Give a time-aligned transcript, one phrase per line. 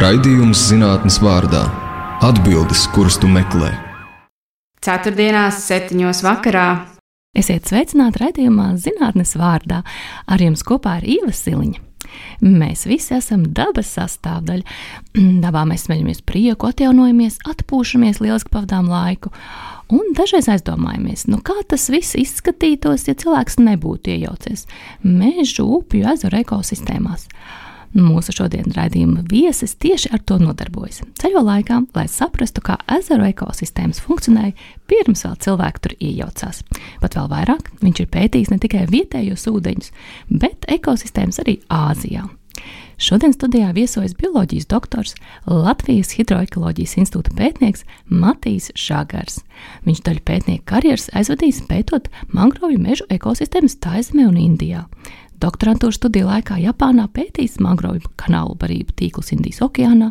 [0.00, 1.60] Raidījums zinātnes vārdā-
[2.28, 3.68] atbildes, kuras tu meklē.
[4.80, 6.86] Ceturtdienās, septiņos vakarā.
[7.36, 9.82] Esiet sveicināti raidījumā Zinātnes vārdā.
[10.26, 11.84] Ar jums kopā ir Īva Siliņa.
[12.40, 14.64] Mēs visi esam dabas sastāvdaļa.
[15.44, 19.28] Dabā mēs smeļamies prieku, atjaunojamies, atpūšamies, lieliski pavadām laiku.
[19.92, 24.64] Un dažreiz aizdomājamies, nu kā tas viss izskatītos, ja cilvēks nebūtu iejaucies
[25.04, 27.28] mežu, upju, ezeru ekosistēmās.
[27.90, 31.00] Mūsu šodienas raidījuma viesis tieši ar to nodarbojas.
[31.18, 34.54] Ceļo laikā, lai saprastu, kā ezeru ekosistēmas funkcionēja
[34.90, 36.62] pirms vēl cilvēki tur iejaucās.
[37.02, 39.94] Pat vēl vairāk viņš ir pētījis ne tikai vietējos ūdeņus,
[40.30, 42.28] bet ekosistēmas arī Āzijā.
[43.00, 45.14] Šodien studijā viesojas bioloģijas doktors,
[45.48, 49.40] Latvijas Hidroekoloģijas institūta pētnieks Matīs Šagars.
[49.88, 54.84] Viņš daļu pētnieku karjeras aizvadījis pētot mangrovju mežu ekosistēmas Taizemē un Indijā.
[55.40, 60.10] Doktorantūras studiju laikā Japānā pētījis mangrovju kanālu barību tīklus Indijas okeānā,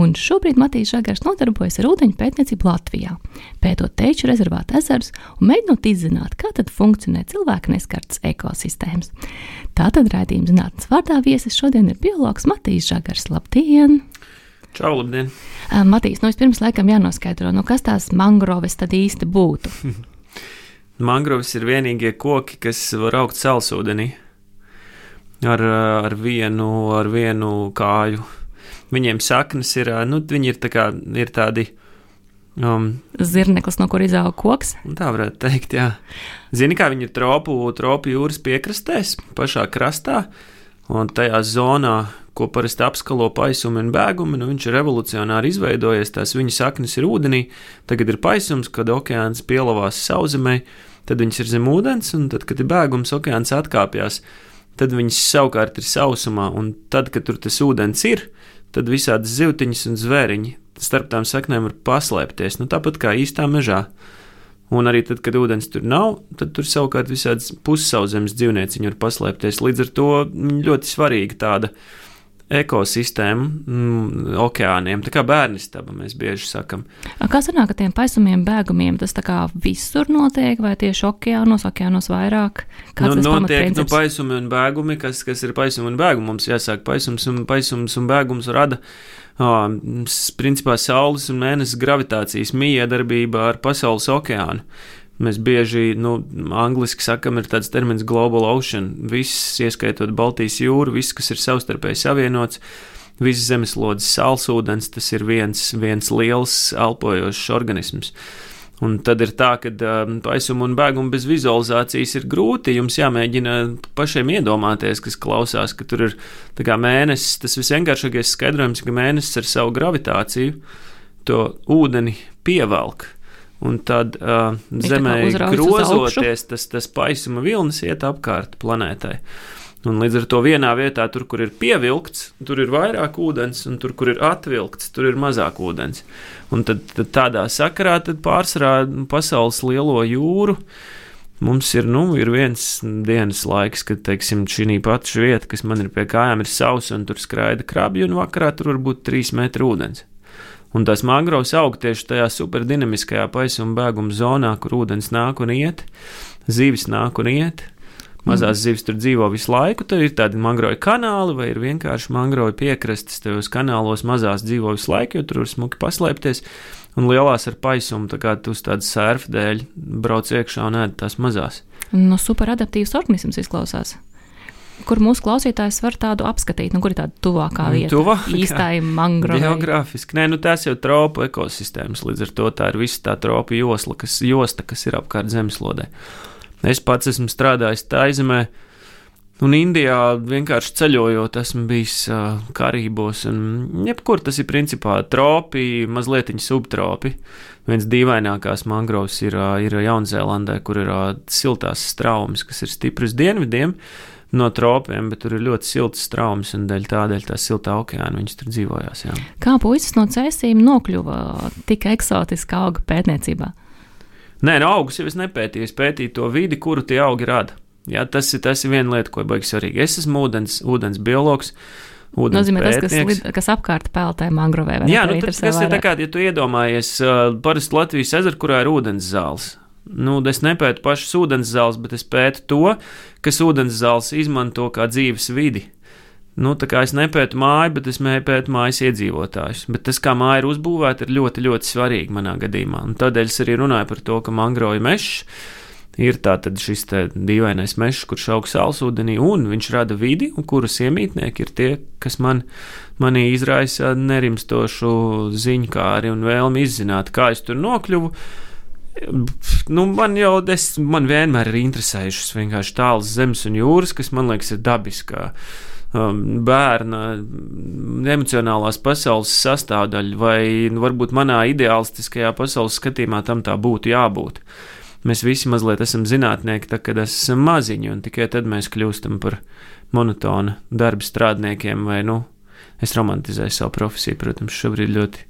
[0.00, 3.18] un šobrīd Matīs Žagars nodarbojas ar ūdeņu pētniecību Latvijā,
[3.60, 9.12] pētot teču rezervātu ezerus un mēģinot izzināt, kā tad funkcionē cilvēka neskartas ekosistēmas.
[9.76, 13.28] Tātad raidījuma zinātnes vārdā viesis šodien ir biologs Matīs Žagars.
[13.28, 14.00] Labdien!
[14.72, 15.28] Čau, labdien!
[15.84, 19.76] Matīs, nu vispirms laikam jānoskaidro, nu kas tās mangroves tad īsti būtu?
[21.12, 24.14] Mangroves ir vienīgie koki, kas var augt salsūdenī
[25.46, 25.62] ar,
[26.06, 28.24] ar, vienu, ar vienu kāju.
[28.92, 31.70] Viņiem saknes ir, nu, viņi ir, tā kā, ir tādi.
[32.60, 34.74] Um, Zirneklis, no kur izauga koks?
[34.98, 35.94] Tā varētu teikt, jā.
[36.52, 40.26] Zini, kā viņi ir tropu, tropu jūras piekrastēs, pašā krastā,
[40.92, 41.96] un tajā zonā,
[42.36, 47.08] ko parasti apskalo paisumi un bēgumi, nu viņš ir revolucionāri izveidojies, tās viņa saknes ir
[47.08, 47.42] ūdenī,
[47.88, 50.60] tagad ir paisums, kad okeāns pielavās sauszemē,
[51.08, 54.20] tad viņš ir zem ūdens, un tad, kad ir bēgums, okeāns atkāpjas
[54.80, 58.26] tad viņas savukārt ir sausumā, un tad, kad tur tas ūdens ir,
[58.72, 63.84] tad visādas zivtiņas un zvēriņi starp tām saknēm var paslēpties, nu tāpat kā īstā mežā.
[64.72, 69.60] Un arī tad, kad ūdens tur nav, tad tur savukārt visādas pussauzemes dzīvnieciņi var paslēpties.
[69.60, 71.90] Līdz ar to ļoti svarīga tāda uh,
[72.52, 75.02] ekosistēmu mm, okeāniem.
[75.04, 76.84] Tā kā bērnistaba mēs bieži sakam.
[77.32, 82.10] Kā sanāk, ka tiem paisumiem, bēgumiem tas tā kā visur notiek, vai tieši okeānos, okeānos
[82.12, 82.66] vairāk?
[82.98, 86.28] Kāds nu, notiek nu, paisumi un bēgumi, kas, kas ir paisumi un bēgumi.
[86.32, 88.82] Mums jāsāk paisums un, paisums un bēgums rada.
[89.40, 89.64] Oh,
[90.36, 94.66] principā Saules un Mēnesis gravitācijas miedarbība ar pasaules okeānu.
[95.22, 96.16] Mēs bieži, nu,
[96.56, 98.92] angliski sakam, ir tāds termins global ocean.
[99.12, 102.62] Viss, ieskaitot Baltijas jūru, viss, kas ir savstarpēji savienots,
[103.22, 108.10] visas zemeslodes sālsūdens, tas ir viens, viens liels elpojošs organisms.
[108.82, 112.74] Un tad ir tā, ka um, paisuma un bēguma bez vizualizācijas ir grūti.
[112.74, 113.54] Jums jāmēģina
[113.94, 116.16] pašiem iedomāties, kas klausās, ka tur ir
[116.58, 117.36] mēnesis.
[117.44, 120.56] Tas visvienkāršākais skaidrojums, ka mēnesis ar savu gravitāciju
[121.30, 123.06] to ūdeni pievelk.
[123.62, 125.16] Un tad uh, Zemē
[125.52, 129.20] grozoties, tas, tas paisuma vilnis iet apkārt planētai.
[129.86, 133.80] Un līdz ar to vienā vietā, tur, kur ir pievilkts, tur ir vairāk ūdens, un
[133.82, 136.04] tur, kur ir atvilkts, tur ir mazāk ūdens.
[136.54, 140.54] Un tad, tad tādā sakarā tad pārsvarā pasaules lielo jūru.
[141.42, 145.90] Mums ir, nu, ir viens dienas laiks, kad, teiksim, šī pati vieta, kas man ir
[145.90, 149.66] pie kājām, ir sausa, un tur skraida krabi, un vakarā tur var būt trīs metri
[149.66, 150.06] ūdens.
[150.72, 155.84] Un tās mangrovs aug tieši tajā superdinamiskajā paisuma bēguma zonā, kur ūdens nāk un iet,
[156.48, 157.66] zivis nāk un iet.
[158.22, 158.62] Mazās mm.
[158.62, 163.18] zivis tur dzīvo visu laiku, tad ir tādi mangrovi kanāli, vai ir vienkārši mangrovi piekrastes.
[163.24, 166.44] Tajos kanālos mazās dzīvo visu laiku, jo tur var smuki paslēpties.
[167.00, 169.66] Un lielās ar paisumu, tā kā tu uz tādas sērfa dēļ
[170.04, 171.64] brauc iekšā un ēd tās mazās.
[171.90, 173.96] No nu, superadaptīvs organisms izklausās
[174.86, 177.92] kur mūsu klausītājs var tādu apskatīt, nu, kur ir tāda tuvākā mm, vieta?
[177.94, 179.42] Tuvākā, īstai mangrovei.
[179.44, 183.58] Geogrāfiski, nē, nu tās jau tropu ekosistēmas, līdz ar to tā ir visa tā tropu
[183.58, 185.88] josla, kas, josta, kas ir apkārt zemeslodē.
[186.68, 188.44] Es pats esmu strādājis tā izemē,
[189.42, 196.30] un Indijā vienkārši ceļojot, esmu bijis uh, Karībos, un jebkur tas ir principā tropi, mazliet
[196.38, 197.16] subtropi.
[197.66, 203.14] Viens dīvainākās mangrovs ir, uh, ir Jaunzēlandē, kur ir uh, siltās straumes, kas ir stipras
[203.18, 203.76] dienvidiem.
[203.76, 208.16] Uh, no tropiem, bet tur ir ļoti silts traumas, un dēļ tādēļ tā siltā okeāna
[208.16, 209.04] viņas tur dzīvojās.
[209.06, 209.16] Jā.
[209.44, 211.18] Kā puisis no cēsīm nokļuva
[211.68, 213.52] tik eksotiskā auga pētniecībā?
[214.42, 217.58] Nē, no augus jau es nepētīju, es pētīju to vidi, kuru tie augi rada.
[217.90, 219.80] Jā, tas, ir, tas ir viena lieta, ko baigs svarīgi.
[219.82, 221.52] Es esmu ūdens, ūdens biologs.
[222.12, 224.82] Nozīmē tas, kas, kas apkārt peltē mangrovē.
[224.90, 228.60] Jā, nu, tas, tas ir tā kā, ja tu iedomājies, uh, parasti Latvijas ezera, kurā
[228.62, 229.54] ir ūdens zāles.
[229.84, 232.74] Nu, es nepētu pašas ūdens zāles, bet es pētu to,
[233.24, 235.66] kas ūdens zāles izmanto kā dzīves vidi.
[236.32, 239.66] Nu, tā kā es nepētu māju, bet es pētu mājas iedzīvotājus.
[239.68, 242.86] Bet tas, kā māja ir uzbūvēta, ir ļoti, ļoti svarīgi manā gadījumā.
[242.88, 245.26] Un tādēļ es arī runāju par to, ka mangroja mežs
[246.00, 251.52] ir šis dīvainais mežs, kurš aug sālsūdenī, un viņš rada vidi, un kuras iemītnieki ir
[251.52, 251.70] tie,
[252.00, 252.44] kas man,
[252.96, 254.94] manī izraisa nerimstošu
[255.36, 258.12] ziņkāri un vēlmi izzināt, kā es tur nokļuvu.
[259.72, 264.28] Nu, man jau es, man vienmēr ir interesējušas vienkārši tāls zemes un jūras, kas man
[264.28, 265.30] liekas ir dabiskā
[265.96, 267.00] um, bērna
[268.12, 270.42] emocionālās pasaules sastāvdaļa, vai
[270.72, 274.42] nu, varbūt manā ideālistiskajā pasaules skatījumā tam tā būtu jābūt.
[275.08, 279.40] Mēs visi mazliet esam zinātnieki, tad, kad esam maziņi, un tikai tad mēs kļūstam par
[279.96, 282.22] monotonu darba strādniekiem vai, nu,
[282.82, 285.24] es romantizēju savu profesiju, protams, šobrīd ļoti,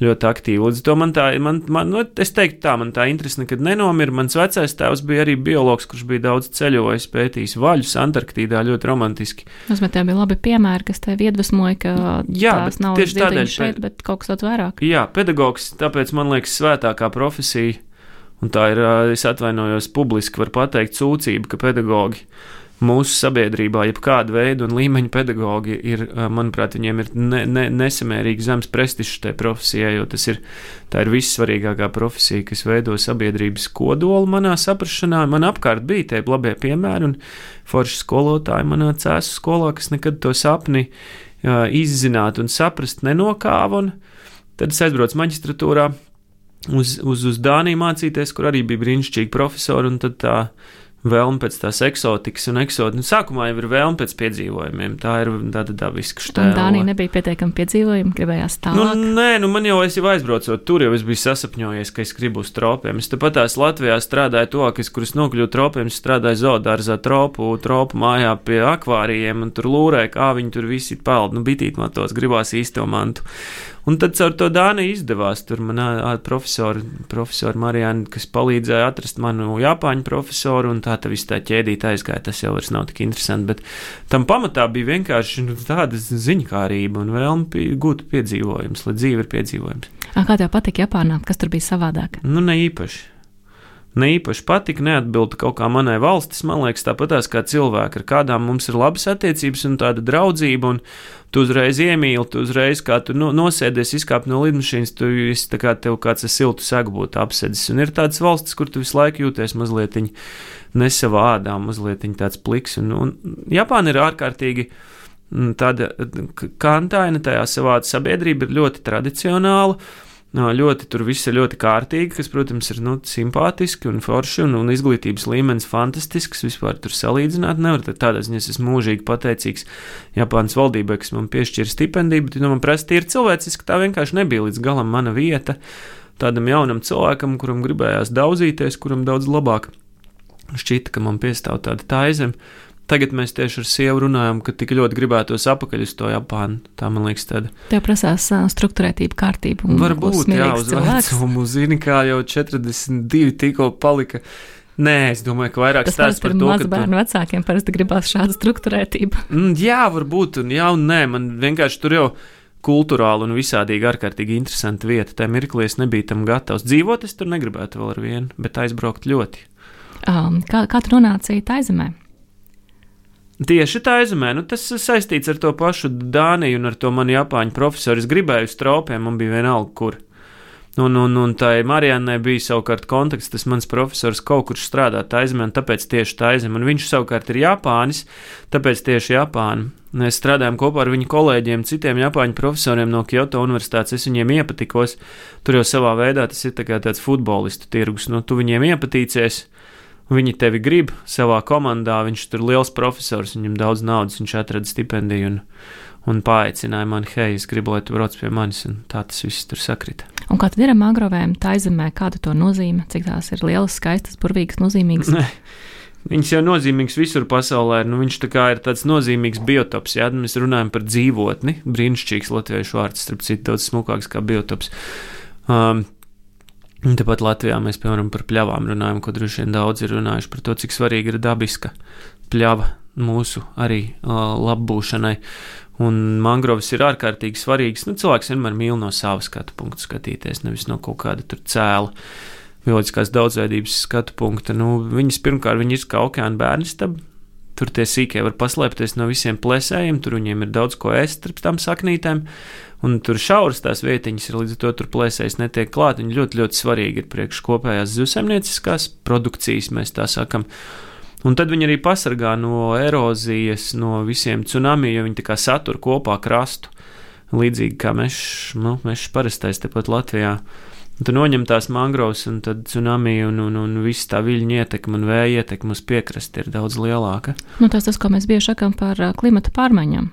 [0.00, 0.62] ļoti aktīvi.
[0.64, 4.14] Līdz to man tā, man, man, nu, es teiktu tā, man tā interese nekad nenomira.
[4.14, 9.48] Mans vecais tēvs bija arī biologs, kurš bija daudz ceļojis, pētījis vaļus Antarktīdā ļoti romantiski.
[9.68, 11.94] Tas man tie bija labi piemēri, kas tev iedvesmoja, ka
[12.28, 14.84] jā, tās nav tieši tādēļ šeit, bet kaut kas tāds vairāk.
[14.84, 17.80] Jā, pedagogs, tāpēc man liekas svētākā profesija.
[18.42, 18.80] Un tā ir,
[19.14, 22.26] es atvainojos, publiski var pateikt, sūdzība, ka pedagogi
[22.82, 28.70] mūsu sabiedrībā, jebkāda veida un līmeņa pedagogi ir, manuprāt, viņiem ir ne, ne, nesamērīgi zems
[28.72, 30.40] prestižs tajā profesijā, jo tas ir,
[30.94, 35.22] ir vissvarīgākā profesija, kas veido sabiedrības kodolu manā saprašanā.
[35.30, 37.18] Man apkārt bija tie labie piemēri un
[37.70, 40.88] forši skolotāji manā cēsu skolā, kas nekad to sapni
[41.44, 43.84] jā, izzināt un saprast nenokāva.
[43.84, 43.92] Un
[44.60, 45.92] tad es aizbraucu maģistratūrā
[46.72, 50.38] uz, uz, uz Dāniju mācīties, kur arī bija brīnišķīgi profesori, un tad tā
[51.04, 52.96] vēlme pēc tās eksotikas un eksotikas.
[52.96, 54.96] Nu, sākumā jau ir vēlme pēc piedzīvojumiem.
[55.02, 56.54] Tā ir tāda dabiska štēla.
[56.56, 58.94] Dānija nebija pietiekami piedzīvojumi, gribējās tālāk.
[58.96, 62.14] Nu, nē, nu man jau es jau aizbraucot tur, jau es biju sasapņojies, ka es
[62.16, 63.02] gribu uz tropiem.
[63.02, 68.00] Es tepat tās Latvijā strādāju to, kas, kurus nokļuvu tropiem, es strādāju zoodārzā tropu, tropu
[68.00, 71.36] mājā pie akvārijiem un tur lūrēju, kā viņi tur visi peld.
[71.36, 73.28] Nu, bitīt man tos gribās īsto mantu.
[73.84, 75.42] Un tad caur to Dāniju izdevās.
[75.44, 81.28] Tur manā profesora, profesora Marijāna, kas palīdzēja atrast manu Japāņu profesoru, un tā tā viss
[81.28, 82.24] tā ķēdīte aizgāja.
[82.30, 83.62] Tas jau vairs nav tik interesanti, bet
[84.12, 89.90] tam pamatā bija vienkārši nu, tāda ziņkārība un vēlme gūt piedzīvojumus, lai dzīve ir piedzīvojums.
[90.14, 91.20] Kā tev patika Japānā?
[91.26, 92.22] Kas tur bija savādāk?
[92.24, 93.13] Nu, ne īpaši
[94.00, 96.42] ne īpaši patika, neatbilda kaut kā manai valstis.
[96.46, 100.80] Man liekas, tāpatās kā cilvēki, ar kādām mums ir labas attiecības un tāda draudzība, un
[101.34, 105.60] tu uzreiz iemīli, tu uzreiz kā tu no, nosēdies, izkāp no lidmašīnas, tu esi tā
[105.62, 107.68] kā tev kāds ar siltu segu būtu apsēdis.
[107.74, 109.98] Un ir tādas valstis, kur tu visu laiku jūties mazliet
[110.74, 112.78] nesavā ādā, mazliet tāds pliks.
[112.82, 114.68] Un, un Japāna ir ārkārtīgi
[115.58, 115.90] tāda
[116.62, 119.78] kantaina tajā savā sabiedrība ir ļoti tradicionāla.
[120.34, 124.72] Ļoti tur viss ir ļoti kārtīgi, kas, protams, ir nu, simpātiski un forši, un, un
[124.74, 126.42] izglītības līmenis fantastisks.
[126.42, 127.84] Vispār tur salīdzināt nevar.
[127.86, 129.62] Tādā ziņā es esmu mūžīgi pateicīgs
[130.18, 134.48] Japānas valdībai, kas man piešķīra stipendiju, bet, nu, man prasa, tīri cilvēciski, tā vienkārši nebija
[134.48, 135.54] līdz galam mana vieta.
[136.18, 139.70] Tādam jaunam cilvēkam, kuram gribējās daudzīties, kuram daudz labāk
[140.50, 142.34] šķita, ka man piestāv tāda taizeme.
[142.90, 146.58] Tagad mēs tieši ar sievu runājam, ka tik ļoti gribētos apakaļ uz to Japānu.
[146.76, 147.52] Tā man liekas, tāda.
[147.70, 149.70] Tev prasās uh, struktūrētība, kārtība.
[149.80, 154.20] Varbūt, jā, uz vecumu, zini, kā jau 42 tikko palika.
[154.84, 157.00] Nē, es domāju, ka vairāk stāsta par to, ka bērnu tu...
[157.00, 159.26] vecākiem parasti gribās šādu struktūrētību.
[159.30, 162.06] Mm, jā, varbūt, un jā, un nē, man vienkārši tur jau
[162.64, 165.14] kultūrāli un visādīgi ārkārtīgi interesanti vieta.
[165.22, 166.66] Tā mirklī es nebiju tam gatavs.
[166.66, 169.46] Dzīvot es tur negribētu vēl ar vienu, bet aizbraukt ļoti.
[170.10, 171.92] Um, kā, kā tu nonāci Taizemē?
[173.34, 177.54] Tieši tā aizmē, nu, tas saistīts ar to pašu Dāniju un ar to manu Japāņu
[177.56, 177.98] profesoru.
[177.98, 179.98] Es gribēju uz tropiem, man bija vienalga, kur.
[180.74, 185.48] Un, un, un tā Marijānai bija savukārt konteksts, tas mans profesors kaut kur strādā Taizemē,
[185.48, 188.04] un tāpēc tieši Taizemē, un viņš savukārt ir Japānis,
[188.54, 189.68] tāpēc tieši Japāna.
[189.94, 193.94] Mēs strādājam kopā ar viņu kolēģiem, citiem Japāņu profesoriem no Kyoto Universitātes.
[193.94, 194.96] Es viņiem iepatikos.
[195.46, 198.08] Tur jau savā veidā tas ir tā tāds futbolistu tirgus.
[198.10, 199.44] Nu, tu viņiem iepatīcies,
[200.12, 204.68] Viņi tevi grib savā komandā, viņš tur ir liels profesors, viņam daudz naudas, viņš atrada
[204.68, 205.38] stipendiju un,
[206.10, 209.48] un paaicināja mani, hei, es gribu, lai tu brauc pie manis, un tā tas viss
[209.48, 210.10] tur sakrita.
[210.28, 213.78] Un kā tad ir ar mangrovēm, tā aizemē, kāda to nozīme, cik tās ir lielas,
[213.80, 215.12] skaistas, burvīgas, nozīmīgas?
[215.14, 215.24] Ne.
[216.04, 217.80] Viņš jau ir nozīmīgs visur pasaulē.
[217.88, 219.96] Nu, viņš ir tāds nozīmīgs biotops.
[219.96, 224.68] Ja mēs runājam par dzīvotni, brīnišķīgs latviešu vārds, starp citu, daudz smukāks kā biotops.
[225.48, 225.86] Um,
[226.84, 230.42] Un tāpat Latvijā mēs, piemēram, par pļavām runājam, ko droši vien daudz ir runājuši par
[230.44, 231.72] to, cik svarīga ir dabiska
[232.32, 235.14] pļava mūsu arī uh, labbūšanai.
[235.84, 237.88] Un mangroves ir ārkārtīgi svarīgas.
[237.88, 241.90] Nu, cilvēks vienmēr mīl no sava skatu punkta skatīties, nevis no kaut kāda cēla
[242.64, 244.54] bioloģiskās daudzveidības skatu punkta.
[244.56, 247.00] Nu, viņas pirmkārt viņas ir kā okeāna bērnistaba.
[247.54, 251.42] Tur tie sīkie var paslēpties no visiem plēsējiem, tur viņiem ir daudz ko ēst starp
[251.42, 252.24] tām saknītēm,
[252.84, 256.02] un tur šauras tās vietiņas ir, līdz ar to tur plēsējs netiek klāt.
[256.02, 260.46] Viņi ļoti, ļoti svarīgi ir priekš kopējās zivsaimnieciskās produkcijas, mēs tā sakam.
[261.24, 265.80] Un tad viņi arī pasargā no erozijas, no visiem tsunami, jo viņi tā kā satur
[265.80, 266.72] kopā krastu.
[267.34, 268.16] Līdzīgi kā mēs,
[268.60, 270.36] nu, mēs parastais tepat Latvijā.
[270.94, 275.08] Tu noņem tās mangrovas, un tad tsunami un, un, un viss tā viļņu ietekme un
[275.08, 277.34] vēja ietekme uz piekrasti ir daudz lielāka.
[277.58, 280.12] Nu, tas tas, ko mēs bieži sakām par klimata pārmaiņām.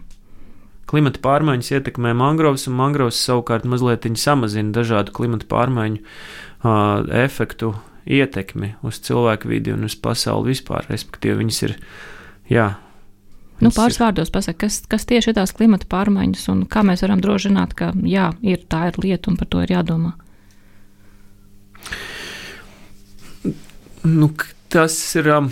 [0.92, 7.74] Klimata pārmaiņas ietekmē mangrovas, un mangrovas savukārt mazliet samazina dažādu klimata pārmaiņu uh, efektu
[8.06, 10.90] ietekmi uz cilvēku vidi un uz pasauli vispār.
[10.92, 11.78] Respektīvi, viņas ir,
[12.52, 12.72] jā,
[13.62, 17.22] Nu, pāris vārdos pasaka, kas, kas tieši ir tās klimata pārmaiņas un kā mēs varam
[17.22, 20.16] drošināt, ka jā, ir, tā ir lieta un par to ir jādomā.
[24.02, 24.32] Nu,
[24.74, 25.30] tas ir.
[25.30, 25.52] Um,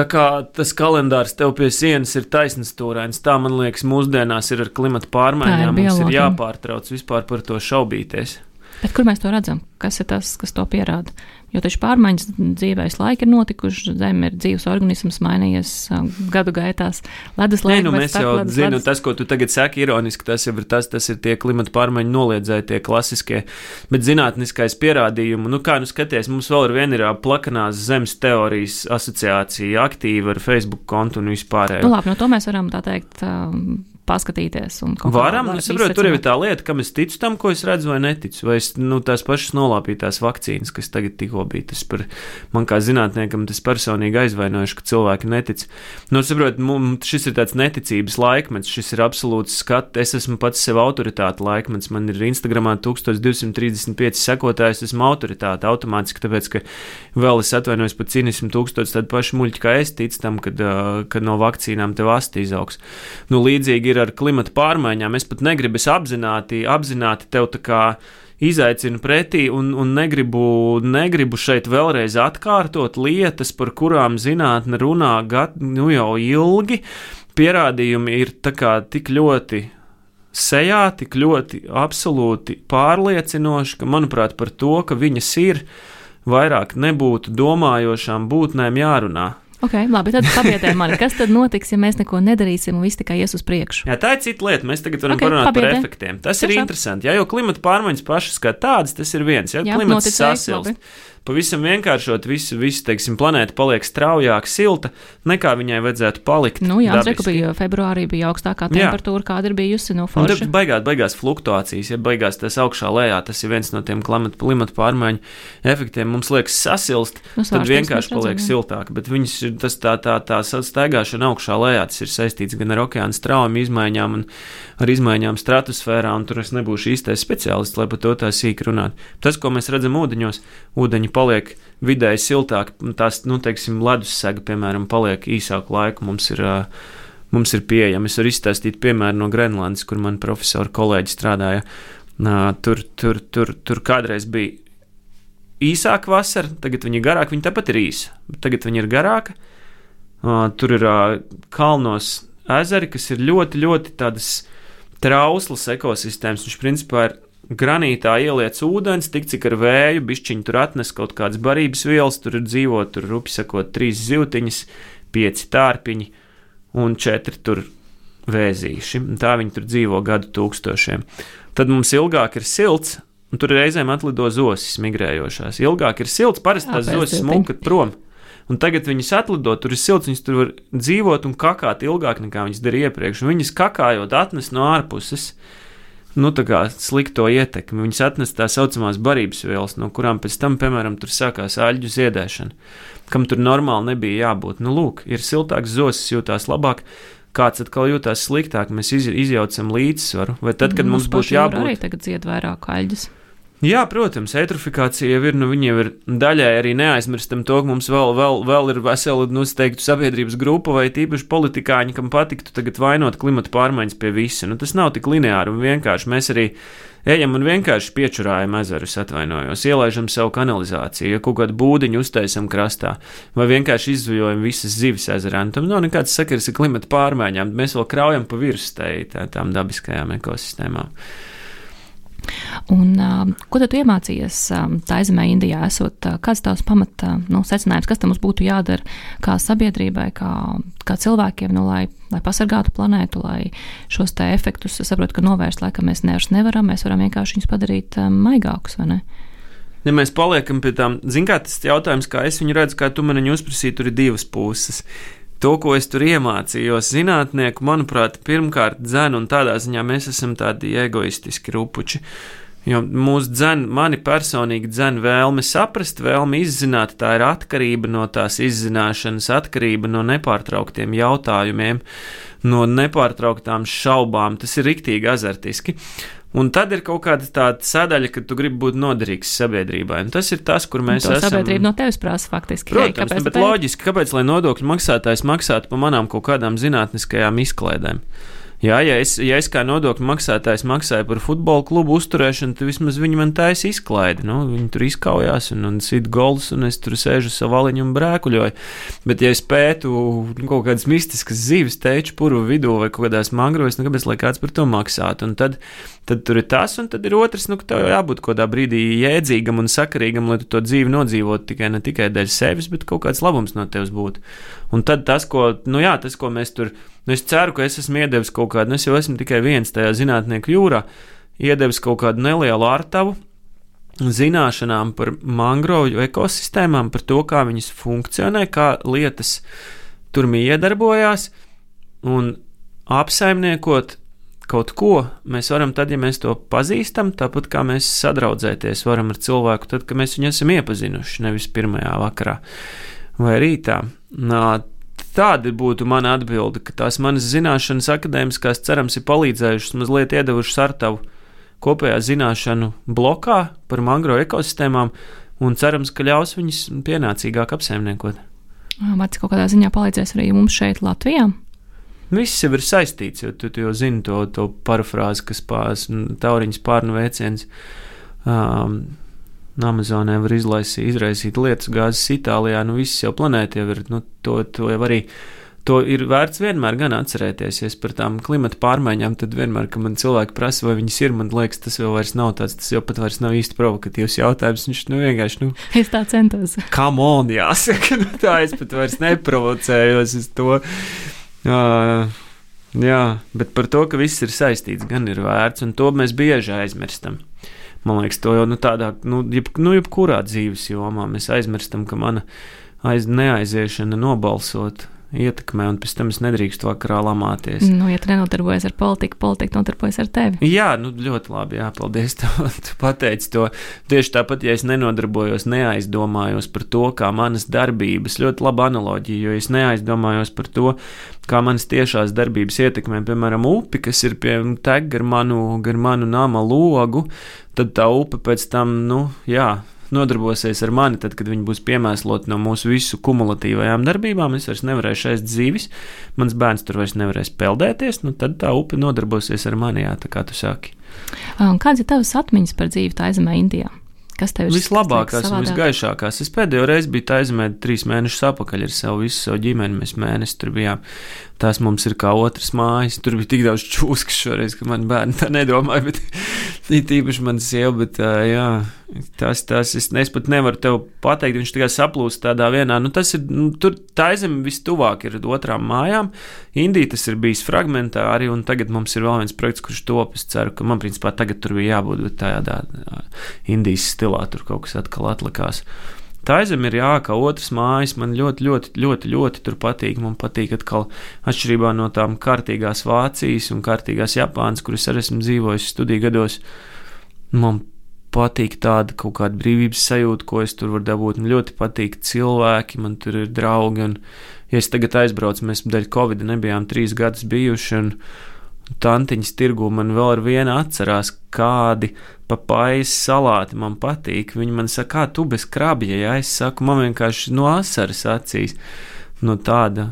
[0.00, 0.26] tā kā
[0.56, 5.10] tas kalendārs tev pie sienas ir taisnīgs stūrains, tā man liekas, mūsdienās ir ar klimata
[5.12, 5.74] pārmaiņām.
[5.76, 8.38] Ir mums ir jāpārtrauc vispār par to šaubīties.
[8.80, 9.60] Bet kur mēs to redzam?
[9.80, 11.12] Kas ir tas, kas to pierāda?
[11.50, 15.72] Jo taču pārmaiņas dzīvēs laika ir notikušas, Zeme ir dzīves organisms, mainījies
[16.30, 17.02] gadu gaitās.
[17.40, 18.86] Ledus laikā nu, mēs jau zinām, ledus...
[18.86, 22.14] tas, ko tu tagad saki, ironiski, tas jau ir tas, tas ir tie klimata pārmaiņu
[22.14, 23.42] noliedzēji, tie klasiskie,
[23.90, 28.84] bet zinātniskais pierādījumi, nu kā nu skaties, mums vēl ar vienu ir plakanās zemes teorijas
[29.00, 31.82] asociācija aktīva ar Facebook kontu un vispārējo.
[31.82, 33.24] Nu labi, no to mēs varam tā teikt.
[33.26, 34.80] Um, paskatīties.
[35.14, 38.00] Varam, es saprotu, tur ir tā lieta, kam es ticu tam, ko es redzu, vai
[38.02, 38.42] neticu.
[38.48, 42.04] Vai es, nu, tās pašas nolāpītās vakcīnas, kas tagad tikko bija, tas par
[42.54, 45.66] man kā zinātniekam, tas personīgi aizvainojuši, ka cilvēki netic.
[46.14, 49.98] Nu, saprotu, mums šis ir tāds neticības laikmets, šis ir absolūts skats.
[50.00, 56.50] Es esmu pats sev autoritāte laikmets, man ir Instagramā 1235 sekotājs, esmu autoritāte automātiski, tāpēc,
[56.56, 56.64] ka
[57.18, 60.60] vēl es atvainojos par cinismu tūkstotis tādu pašu muļķu, kā es ticu tam, kad,
[61.12, 62.80] kad no vakcīnām tev asti izaugs.
[63.30, 65.16] Nu, līdzīgi ir ar klimatu pārmaiņām.
[65.18, 67.82] Es pat negribu, es apzināti, apzināti tev tā kā
[68.40, 75.58] izaicinu pretī un, un negribu, negribu šeit vēlreiz atkārtot lietas, par kurām zinātne runā gat,
[75.60, 76.80] nu jau ilgi.
[77.36, 79.60] Pierādījumi ir tik ļoti
[80.32, 85.62] sejā, tik ļoti absolūti pārliecinoši, ka, manuprāt, par to, ka viņas ir,
[86.28, 89.28] vairāk nebūtu domājošām būtnēm jārunā.
[89.60, 93.18] Ok, labi, tad papietiet mani, kas tad notiks, ja mēs neko nedarīsim un viss tikai
[93.20, 93.84] ies uz priekšu?
[93.90, 94.68] Jā, tā ir cita lieta.
[94.70, 95.66] Mēs tagad varam okay, parunāt papietē.
[95.66, 96.20] par efektiem.
[96.24, 96.54] Tas Tiešām.
[96.54, 97.10] ir interesanti.
[97.10, 99.52] Jā, jo klimata pārmaiņas pašas kā tādas, tas ir viens.
[99.52, 100.80] Ja Jā, klimats sasilst.
[101.28, 104.88] Pavisam vienkāršot, visu, visu teiksim, planēta paliek straujāk, silta,
[105.28, 106.62] nekā viņai vajadzētu palikt.
[106.64, 109.26] Nu, jā, Reku bija februārī bija augstākā temperatūra, jā.
[109.28, 110.38] kāda ir bijusi no forša.
[110.46, 114.38] Tad beigās, beigās fluktuācijas, ja beigās tas augšā lejā, tas ir viens no tiem klimata,
[114.40, 115.20] klimata pārmaiņu
[115.74, 116.08] efektiem.
[116.08, 120.16] Mums liekas sasilst, nu, tad vienkārši paliek redzam, siltāk, bet viņas ir tas tā, tā,
[120.24, 124.26] tā staigāšana augšā lejā, tas ir saistīts gan ar okeāna straumu izmaiņām un
[124.80, 128.96] ar izmaiņām stratosfērā, un tur es nebūšu īstais speciālists, lai par to tā sīk runāt.
[129.20, 130.40] Tas, ko mēs redzam ūdeņos,
[130.80, 136.06] ūdeņi paliek vidēji siltāk, tās, nu, teiksim, ledus sega, piemēram, paliek īsāku laiku.
[136.08, 136.42] Mums ir,
[137.34, 138.10] mums ir pieejama.
[138.10, 141.64] Es varu izstāstīt piemēru no Grenlandes, kur man profesori kolēģi strādāja.
[142.64, 144.58] Tur, tur, tur, tur kādreiz bija
[145.64, 147.34] īsāka vasara, tagad viņa ir garāka.
[147.34, 149.36] Viņa tāpat ir īsa, bet tagad viņa ir garāka.
[150.60, 150.84] Tur ir
[151.54, 152.12] kalnos
[152.60, 154.30] ezeri, kas ir ļoti, ļoti tādas
[155.00, 156.44] trauslas ekosistēmas.
[156.44, 157.16] Viņš principā ir
[157.50, 162.38] granītā ieliec ūdens, tik cik ar vēju, bišķiņu tur atnes kaut kādas barības vielas, tur
[162.38, 164.62] ir dzīvot, tur rupi sakot, trīs zivtiņas,
[165.14, 166.10] pieci tārpiņi
[166.80, 167.64] un četri tur
[168.30, 169.02] vēzīši.
[169.20, 171.06] Tā viņi tur dzīvo gadu tūkstošiem.
[171.58, 175.58] Tad mums ilgāk ir silts, un tur reizēm atlido zosis migrējošās.
[175.64, 177.96] Ilgāk ir silts, parasti tās zosis mūkat prom.
[178.50, 182.48] Un tagad viņas atlido, tur ir silts, viņas tur var dzīvot un kakāt ilgāk nekā
[182.48, 183.22] viņas darīja iepriekš.
[183.22, 185.32] Un viņas kakājot atnes no ārpuses
[186.18, 186.32] nu,
[186.78, 187.84] slikto ietekmi.
[187.86, 192.56] Viņas atnes tā saucamās barības vielas, no kurām pēc tam, piemēram, tur sākās aļģu ziedēšana,
[193.12, 194.62] kam tur normāli nebija jābūt.
[194.64, 196.84] Nu, lūk, ir siltāks zosis, jūtās labāk.
[197.30, 200.40] Kāds atkal jūtas sliktāk, mēs iz, izjaucam līdzsvaru.
[200.42, 201.62] Vai tad, kad mums, mums būs jābūt?
[201.62, 203.06] Arī tagad dzied vairāk aļģes.
[203.60, 208.14] Jā, protams, eitrofikācija jau ir, nu, jau ir daļai arī neaizmirstam to, ka mums vēl,
[208.16, 213.18] vēl, vēl ir vesela, nu, teiktu, sabiedrības grupa vai tīpaši politikāņi, kam patiktu tagad vainot
[213.20, 214.48] klimata pārmaiņas pie visa.
[214.48, 216.08] Nu, tas nav tik lineāri un vienkārši.
[216.08, 216.46] Mēs arī
[217.04, 222.94] ejam un vienkārši piečurājam ezerus, atvainojos, ielaižam savu kanalizāciju, ja kaut kādu būdiņu uztaisam krastā,
[223.36, 225.44] vai vienkārši izzujojam visas zivis ezerā.
[225.44, 230.16] Nu, tam nav nekāds sakars ar klimata pārmaiņām, mēs vēl kraujam pa virsmu tām dabiskajām
[230.16, 230.96] ekosistēmām.
[232.72, 234.40] Un, uh, ko tad iemācījies
[234.88, 238.84] tā zemē, Indijā, esot uh, kāds tavs pamata nu, secinājums, kas mums būtu jādara
[239.24, 240.32] kā sabiedrībai, kā,
[240.88, 243.50] kā cilvēkiem, nu, lai, lai pasargātu planētu, lai
[243.92, 248.00] šos te efektus, saprotu, ka novērst laikam mēs nevairs nevaram, mēs varam vienkārši viņus padarīt
[248.10, 249.02] maigākus, vai ne?
[249.80, 253.00] Ja mēs paliekam pie tām, zin kā tas jautājums, kā es viņu redzu, kā tu
[253.06, 254.82] man viņu uzprasīji, tur ir divas puses
[255.40, 260.74] to, ko es tur iemācījos, zinātnieku, manuprāt, pirmkārt, dzēn, un tādā ziņā mēs esam tādi
[260.84, 262.02] egoistiski rupuči.
[262.68, 268.36] Jo mūsu dzēn, mani personīgi dzēn vēlme saprast, vēlme izzināt, tā ir atkarība no tās
[268.44, 271.80] izzināšanas, atkarība no nepārtrauktiem jautājumiem,
[272.46, 274.38] no nepārtrauktām šaubām.
[274.40, 275.76] Tas ir riktīgi azartiski.
[276.30, 280.04] Un tad ir kaut kāda tāda sadaļa, ka tu gribi būt noderīgs sabiedrībai.
[280.06, 281.24] Un tas ir tas, kur mēs esam.
[281.26, 282.70] Sabiedrība no tevis prasa faktiski.
[282.76, 283.42] Protams, kāpēc, bet tā...
[283.42, 288.04] loģiski, kāpēc lai nodokļu maksātājs maksātu par manām kaut kādām zinātniskajām izklaidēm?
[288.60, 292.98] Jā, ja es, ja es kā nodokļu maksātājs maksāju par futbola klubu uzturēšanu, tad vismaz
[293.00, 294.26] viņi man taisa izklaidi.
[294.28, 297.94] Nu, viņi tur izkaujās un, un sit gols, un es tur sēžu savu valiņu un
[297.96, 298.52] brēkuļoju.
[299.08, 299.94] Bet, ja es pētu
[300.42, 304.44] kaut kādas mistiskas zīves teču puru vidū vai kaut kādās mangrovēs, nu kāpēc lai kāds
[304.44, 305.30] par to maksātu?
[305.30, 305.56] Un tad,
[306.04, 308.84] tad tur ir tas, un tad ir otrs, nu, ka tev jābūt kaut kādā brīdī
[309.06, 313.06] jēdzīgam un sakarīgam, lai tu to dzīvi nodzīvotu tikai ne tikai dēļ sevis, bet kaut
[313.08, 314.20] kāds labums no tevis būtu.
[314.70, 316.70] Un tad tas, ko, nu jā, tas, ko mēs tur
[317.06, 319.72] Nu, es ceru, ka es esmu iedevis kaut kādu, nu, es jau esmu tikai viens
[319.72, 320.84] tajā zinātnieku jūrā,
[321.40, 323.16] iedevis kaut kādu nelielu ārtavu
[324.00, 329.40] zināšanām par mangrovu ekosistēmām, par to, kā viņas funkcionē, kā lietas
[330.14, 331.30] tur iedarbojās,
[332.06, 332.34] un
[332.86, 333.96] apsaimniekot
[334.50, 334.94] kaut ko
[335.30, 339.86] mēs varam tad, ja mēs to pazīstam, tāpat kā mēs sadraudzēties varam ar cilvēku, tad,
[339.86, 342.40] kad mēs viņu esam iepazinuši, nevis pirmajā vakarā
[343.20, 343.82] vai rītā.
[344.10, 350.74] Tāda būtu mana atbilde, ka tās manas zināšanas akadēmiskās cerams ir palīdzējušas mazliet iedevušas ar
[350.78, 351.00] tavu
[351.64, 354.92] kopējā zināšanu blokā par mangrovu ekosistēmām
[355.40, 358.20] un cerams, ka ļaus viņus pienācīgāk apsaimniekot.
[358.80, 361.28] Vai tas kaut kādā ziņā palīdzēs arī mums šeit, Latvijā?
[362.10, 365.86] Viss jau ir saistīts, jo tu, tu jau zini to, to parafrāzi, kas pāris
[366.22, 367.46] tauriņas pārnu veiciens.
[368.24, 368.80] Um,
[369.66, 374.40] Amazonē var izlaisīt, izraisīt lietas gāzes Itālijā, nu viss jau planēta jau ir, nu to,
[374.44, 375.04] to jau arī.
[375.68, 379.98] To ir vērts vienmēr gan atcerēties, ja par tām klimata pārmaiņām, tad vienmēr, kad man
[380.00, 382.98] cilvēki prasa, vai viņas ir, man liekas, tas jau vairs nav tāds, tas jau pat
[383.02, 384.64] vairs nav īsti provokatīvs jautājums.
[384.70, 385.52] Viņš nu vienkārši, nu.
[385.76, 386.56] Es tā centos.
[386.76, 390.58] Come on, jāsaka, nu tā es pat vairs neprovocējos uz to.
[391.44, 392.20] Uh,
[392.80, 393.02] jā,
[393.36, 397.20] bet par to, ka viss ir saistīts, gan ir vērts, un to mēs bieži aizmirstam.
[397.88, 401.96] Man liekas, to jau nu, tādā, nu, jeb, nu, jebkurā dzīves jomā mēs aizmirstam, ka
[401.96, 402.26] mana
[402.84, 407.64] aiz, neaiziešana nobalsot ietekmē, un pēc tam es nedrīkstu vakarā lamāties.
[407.66, 410.38] Nu, ja tu nenodarbojies ar politiku, politika nodarbojas ar tevi.
[410.46, 413.48] Jā, nu, ļoti labi, jā, paldies, tev, tu pateici to.
[413.90, 419.40] Tieši tāpat, ja es nenodarbojos, neaizdomājos par to, kā manas darbības, ļoti laba analoģija, jo
[419.40, 420.76] es neaizdomājos par to,
[421.30, 426.06] kā manas tiešās darbības ietekmē, piemēram, upi, kas ir pie teg gar manu, gar manu
[426.10, 427.06] nama logu,
[427.58, 429.56] tad tā upe pēc tam, nu, jā,
[429.94, 434.64] nodarbosies ar mani, tad, kad viņi būs piemēsloti no mūsu visu kumulatīvajām darbībām, es vairs
[434.66, 435.68] nevarēšu ēst dzīvis,
[436.20, 440.12] mans bērns tur vairs nevarēs peldēties, nu tad tā upe nodarbosies ar mani, jā, tā
[440.12, 440.76] kā tu saki.
[441.38, 443.70] Kādas ir tavas atmiņas par dzīvi tā aizemē Indijā?
[444.20, 446.20] Kas tev ir vislabākās un visgaišākās?
[446.20, 449.78] Es pēdējo reizi biju aizmē trīs mēnešus atpakaļ ar savu visu savu ģimeni.
[449.80, 450.82] Mēs mēnesi tur bijām.
[451.40, 452.98] Tās mums ir kā otrs mājas.
[453.00, 455.86] Tur bija tik daudz čūskas šoreiz, ka man bērni tā nedomāja.
[455.88, 458.44] Bet īpaši man sieva, bet jā,
[459.20, 461.38] tas, tas es, es pat nevaru tev pateikt.
[461.40, 462.80] Viņš tikai saplūst tādā vienā.
[462.82, 466.10] Nu, tas ir, nu, tur tā zeme vistuvāk ir otrām mājām.
[466.58, 470.18] Indija tas ir bijis fragmentāri, un tagad mums ir vēl viens projekts, kurš top.
[470.18, 472.60] Es ceru, ka man principā tagad tur bija jābūt, bet tādā
[473.50, 475.64] Indijas stilā tur kaut kas atkal atlikās.
[476.26, 477.94] Tā aizem ir jā, kā otrs mājas.
[478.00, 480.00] Man ļoti, ļoti, ļoti, ļoti tur patīk.
[480.04, 480.90] Man patīk atkal
[481.28, 486.40] atšķirībā no tām kārtīgās Vācijas un kārtīgās Japānas, kuras arī esmu dzīvojis studiju gados.
[487.32, 487.62] Man
[488.14, 491.20] patīk tāda kaut kāda brīvības sajūta, ko es tur varu dabūt.
[491.20, 493.86] Man ļoti patīk cilvēki, man tur ir draugi.
[493.86, 493.96] Un,
[494.52, 497.84] ja es tagad aizbraucu, mēs dēļ Covid nebijām trīs gadus bijuši.
[498.80, 501.90] Tantiņas tirgu man vēl ar vienu atcerās, kādi
[502.30, 504.36] papājas salāti man patīk.
[504.38, 508.54] Viņi man saka, kā tu bez krabja, ja es saku, man vienkārši no asaras acīs.
[509.26, 509.90] No tāda.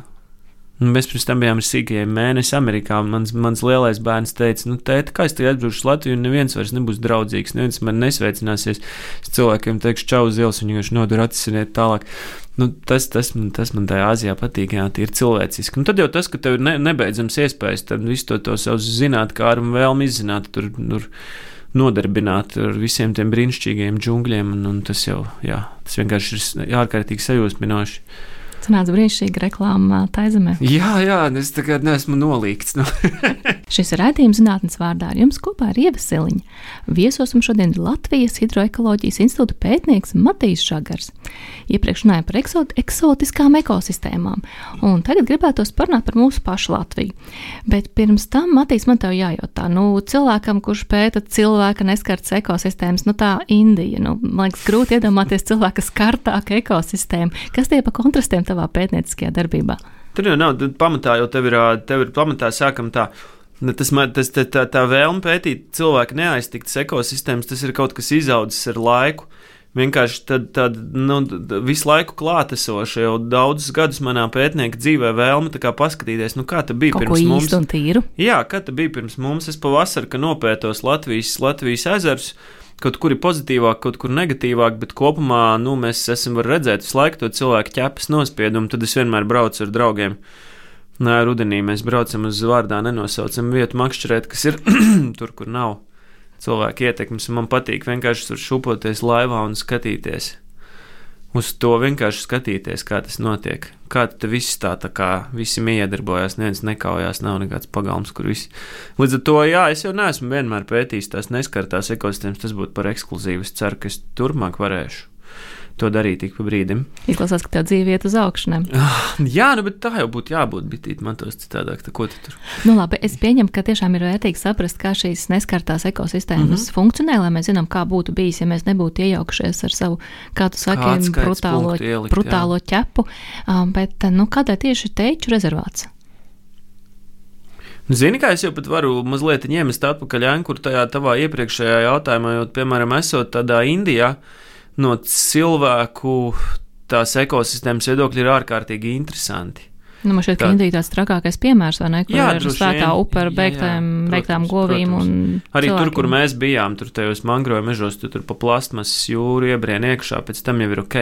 [0.78, 4.68] Un mēs pirms tam bijām ar sīkajiem mēnesi Amerikā, un mans, mans lielais bērns teica,
[4.70, 7.98] nu, tēti, kā es tagad atbraucu uz Latviju, un neviens vairs nebūs draudzīgs, neviens man
[7.98, 8.78] nesveicināsies.
[9.24, 12.06] Es cilvēkiem teikšu, čau ielas, viņi vienkārši nodur atsiniet tālāk.
[12.58, 15.82] Nu, tas, tas, tas man tajā Āzijā patīk, jā, tie ir cilvēciski.
[15.82, 18.78] Un tad jau tas, ka tev ir ne, nebeidzams iespējas, tad visu to, to savu
[18.82, 21.10] zināt, kā ar un vēlmi izzināt, tur, tur
[21.78, 27.26] nodarbināti ar visiem tiem brīnišķīgiem džungļiem, un, un tas jau, jā, tas vienkārši ir ārkārtīgi
[27.26, 28.02] sajūsminoši.
[28.64, 30.56] Sanāca brīnišķīga reklāma Taizemē.
[30.64, 32.74] Jā, jā, es tagad neesmu nolīgts.
[32.78, 32.84] Nu.
[33.74, 36.40] Šis ir raidījums zinātnes vārdā ar jums kopā ar Ievasiliņu.
[36.96, 41.12] Viesos mums šodien Latvijas Hidroekoloģijas institūta pētnieks Matīs Žagars.
[41.68, 44.42] Iepriekš runājām par eksot, eksotiskām ekosistēmām,
[44.88, 47.12] un tagad gribētos parunāt par mūsu pašu Latviju.
[47.68, 53.14] Bet pirms tam, Matīs, man te jājautā, nu, cilvēkam, kurš pēta cilvēka neskartas ekosistēmas, nu
[53.18, 57.48] tā Indija, nu, man liekas, grūti iedomāties cilvēka skartāku ekosistēmu.
[57.52, 59.78] Kas tie pa kontrastiem tavā pētnieciskajā darbībā?
[60.16, 63.10] Tur jau nav pamatā, jo tev ir, tev ir pamatā sākam tā.
[63.58, 68.70] Tas, tas, tā, tā, tā vēlme pētīt cilvēku neaiztiktas ekosistēmas, tas ir kaut kas izaudzis
[68.70, 69.26] ar laiku.
[69.78, 70.22] Vienkārši
[70.56, 71.18] tāda nu,
[71.66, 76.96] visu laiku klātesoša, jau daudzus gadus manā pētnieka dzīvē vēlme paskatīties, nu, kā tas bija
[76.96, 77.50] kaut pirms mums.
[78.18, 79.50] Jā, kā tas bija pirms mums.
[79.52, 82.32] Es pavasarī, kad nopētos Latvijas, Latvijas ezerus,
[82.82, 87.22] kaut kur ir pozitīvāk, kaut kur negatīvāk, bet kopumā nu, mēs esam redzēt visu laiku
[87.22, 88.70] to cilvēku ķepas nospiedumu.
[88.72, 90.18] Tad es vienmēr braucu ar draugiem.
[91.02, 94.58] Nē, rudenī mēs braucam uz vārdā nenosaucam vietu makšķerēt, kas ir
[95.18, 95.78] tur, kur nav
[96.42, 97.30] cilvēku ietekmes.
[97.34, 100.36] Man patīk vienkārši tur šupoties laivā un skatīties
[101.38, 103.70] uz to vienkārši skatīties, kā tas notiek.
[103.88, 108.50] Kā tas viss tā, tā kā visi iedarbojas, neviens nekaujās, nav nekāds pagalms, kur visi.
[109.00, 112.90] Līdz ar to, jā, es jau neesmu vienmēr pētījis tās neskartās ekosistēmas, tas būtu par
[112.92, 113.46] ekskluzīvu.
[113.46, 115.06] Es ceru, ka es turpmāk varēšu
[115.78, 116.84] to darīt ik pa brīdim.
[117.10, 118.52] Izklausās, ka tev dzīve iet uz augšu.
[119.38, 120.68] Jā, nu, bet tā jau būtu jābūt.
[120.70, 122.36] Bitīt, man tos citādāk, tā ko tu tur.
[122.68, 126.76] Nu, labi, es pieņemu, ka tiešām ir vērtīgi saprast, kā šīs neskartās ekosistēmas mm -hmm.
[126.76, 130.00] funkcionē, lai mēs zinām, kā būtu bijis, ja mēs nebūtu iejaukušies ar savu,
[130.34, 132.66] kā tu saki, brutālo, ielikt, brutālo jā.
[132.72, 133.06] ķepu.
[133.46, 135.88] Um, bet, nu, kādēļ tieši teiču rezervāts?
[137.88, 142.34] Nu, zini, kā es jau pat varu mazliet ņemt atpakaļ Ankuru tajā tavā iepriekšējā jautājumā,
[142.34, 144.47] jo, piemēram, esot tādā Indijā, uh,
[144.82, 146.14] no cilvēku
[146.88, 149.66] tās ekosistēmas viedokļa ir ārkārtīgi interesanti.
[150.06, 152.00] Nu, man šķiet, ka Indija ir tāds trakākais piemērs, vai ne?
[152.06, 155.08] Kur jā, ir svētā upe ar beigtām, beigtām govīm un
[155.50, 155.80] Arī cilvēkiem.
[155.80, 160.22] tur, kur mēs bijām, tur tajos mangroju mežos, tu tur pa plastmasas jūru iebrien iekšā,
[160.28, 160.98] pēc tam jau ir ok.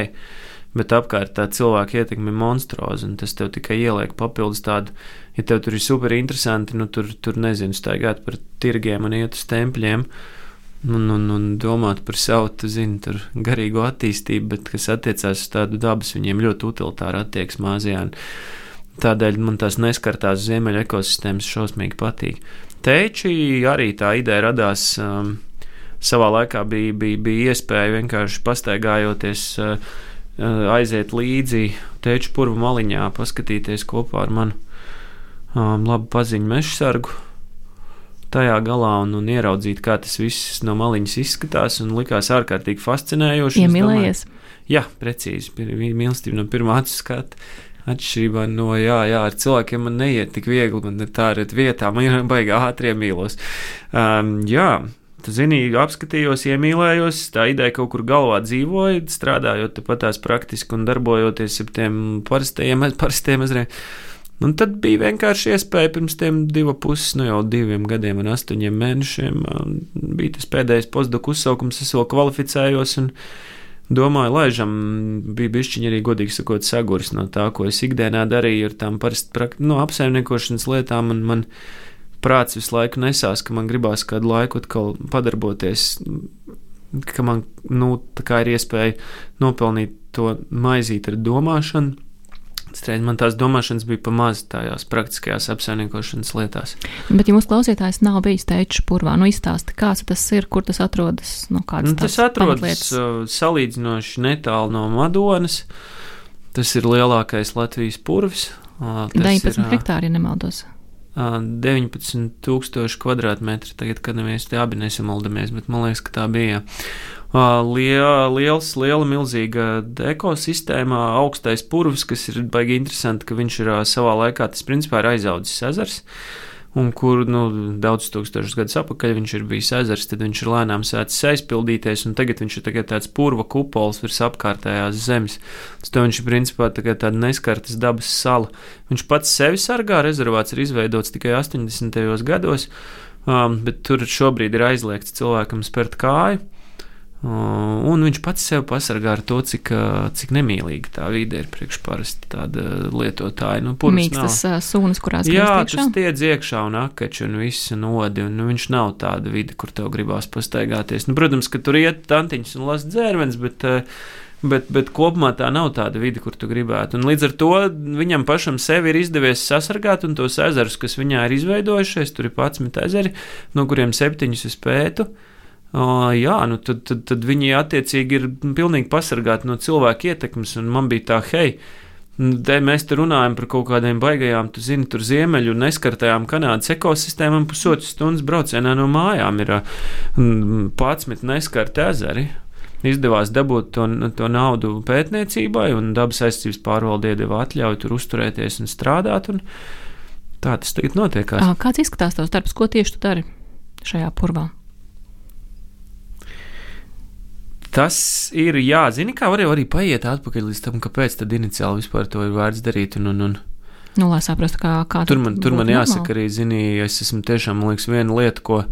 [0.77, 4.97] Bet apkārt tā cilvēka ietekme ir monstruoza, un tas tev tikai ieliek papildus tādu,
[5.37, 9.37] ja tev tur ir super interesanti, nu tur, tur nezinu, staigāt par tirgiem un iet
[9.37, 10.09] uz tempļiem.
[10.09, 10.36] Uh,
[10.85, 15.51] un, un, un domāt par savu, tu zini, tur garīgo attīstību, bet kas attiecās uz
[15.53, 18.05] tādu dabas, viņiem ļoti utilitāra attieksme Āzijā.
[19.03, 22.41] Tādēļ man tās neskartās ziemeļa ekosistēmas šausmīgi patīk.
[22.87, 24.95] Teiči arī tā ideja radās.
[25.03, 25.39] Um,
[26.01, 29.77] savā laikā bija, bija, bija iespēja vienkārši pastaigājoties, uh,
[30.37, 31.71] uh aiziet līdzi
[32.05, 34.57] teču purvu maliņā, paskatīties kopā ar manu
[35.57, 37.17] um, labu paziņu meža sargu
[38.35, 41.79] tajā galā un, un ieraudzīt, kā tas viss no maliņas izskatās.
[41.85, 43.65] Un likās ārkārtīgi fascinējoši.
[43.67, 44.27] Iemīlējies.
[44.71, 45.55] Jā, precīzi.
[45.63, 47.41] Mīlestība no pirmā acu skata.
[47.87, 51.95] Atšķirībā no, jā, jā, ar cilvēkiem man neiet tik viegli, man ir tā ar vietām,
[51.95, 53.39] man ir baigā ātri iemīlos.
[53.95, 54.71] Um, jā,
[55.23, 60.83] tu zini, apskatījos, iemīlējos, tā ideja kaut kur galvā dzīvoja, strādājot pat tās praktiski un
[60.89, 63.71] darbojoties ar tiem parastajiem, parastajiem ezeriem
[64.45, 68.75] Un tad bija vienkārši iespēja pirms tam divu puses, nu jau diviem gadiem un astoņiem
[68.83, 69.39] mēnešiem.
[70.19, 72.99] Bija tas pēdējais postdoku uzsaukums, es vēl kvalificējos
[73.97, 74.77] domāju, laižam,
[75.39, 79.49] bija bišķiņi arī godīgi sakot saguris no tā, ko es ikdienā darīju ar tām parasti
[79.63, 81.45] no apsaimniekošanas lietām, un man
[82.21, 85.95] prāts visu laiku nesās, ka man gribās kādu laiku atkal padarboties,
[87.09, 88.99] ka man, nu, tā kā ir iespēja
[89.41, 92.06] nopelnīt to maizīt ar domāšanu
[92.77, 96.77] Streiz man tās domāšanas bija pamaz tajās praktiskajās apsaimniekošanas lietās.
[97.09, 100.83] Bet, ja mūsu klausītājs nav bijis teicis purvā, nu izstāsti, kāds tas ir, kur tas
[100.85, 101.35] atrodas,
[101.69, 105.63] kādas nu, tas atrodas uh, salīdzinoši netālu no Madonas.
[106.57, 108.49] Tas ir lielākais Latvijas purvis.
[108.77, 110.65] Uh, 19 ir, uh, hektāri, ja nemaldos.
[111.17, 113.73] 19,000 kvadrātmetri.
[113.81, 116.61] Tagad, kad mēs te abi nesamaldamies, bet man liekas, ka tā bija
[117.35, 124.15] liela, liels, liela, milzīga ekosistēma, augstais purvs, kas ir baigi interesanti, ka viņš ir savā
[124.25, 126.03] laikā, tas principā ir aizaudzis ezers.
[126.77, 127.47] Un kur nu,
[127.81, 132.13] daudz tūkstošus gadus atpakaļ viņš ir bijis ezers, tad viņš ir lēnām sācis aizpildīties, un
[132.19, 135.39] tagad viņš ir tāds purva kupols virs apkārtējās zemes.
[135.81, 138.53] Tas viņš ir principā tā tāda neskartas dabas sala.
[138.93, 141.97] Viņš pats sevi sargā, rezervāts ir izveidots tikai 80.
[142.29, 142.69] gados,
[143.25, 146.45] um, bet tur šobrīd ir aizliegts cilvēkam spērt kāju.
[147.27, 149.71] Un viņš pats sev pasargā ar to, cik,
[150.19, 153.65] cik nemīlīga tā vide ir priekš parasti tāda lietotāja.
[153.65, 158.47] Nu, Mīkstas sūnas, kurās Jā, tas tiedz iekšā un akači un viss nodi, un nu,
[158.51, 161.09] viņš nav tāda vide, kur tev gribās pastaigāties.
[161.09, 163.67] Nu, protams, ka tur iet tantiņš un las dzērvens, bet
[164.45, 166.99] Bet, bet kopumā tā nav tāda vide, kur tu gribētu.
[166.99, 167.49] Un līdz ar to
[167.97, 172.35] viņam pašam sevi ir izdevies sasargāt, un tos ezerus, kas viņā ir izveidojušies, tur ir
[172.37, 173.15] 11 ezeri,
[173.57, 175.09] no kuriem 7 es pētu.
[175.75, 180.71] Uh, jā, nu tad, tad, tad viņi attiecīgi ir pilnīgi pasargāti no cilvēku ietekmes, un
[180.73, 181.59] man bija tā, hei,
[182.17, 187.45] Te mēs te runājam par kaut kādiem baigajām, tu zini, tur ziemeļu neskartajām Kanādas ekosistēmām.
[187.51, 189.53] Pusotras stundas braucienā no mājām ir
[190.17, 192.25] 11 neskarti ezeri
[192.87, 198.71] izdevās dabūt to, to naudu pētniecībai, un dabas aizsardzības pārvalde iedeva atļauju tur uzturēties un
[198.71, 199.29] strādāt.
[199.33, 199.43] Un
[200.41, 201.37] tā tas tagad notiek.
[201.61, 202.57] Kāds izskatās tavs darbs?
[202.57, 203.27] Ko tieši tu dari
[203.85, 204.49] šajā purvā?
[207.77, 207.99] Tas
[208.33, 212.25] ir, jā, zini, kā var arī paiet atpakaļ līdz tam, kāpēc tad iniciāli vispār to
[212.25, 212.97] ir vērts darīt.
[213.01, 213.39] Un, un, un.
[214.01, 217.61] Nu, lai saprastu, kā, kā tur man, tur man jāsaka arī, zini, es esmu tiešām,
[217.61, 218.65] man liekas, viena lieta, ko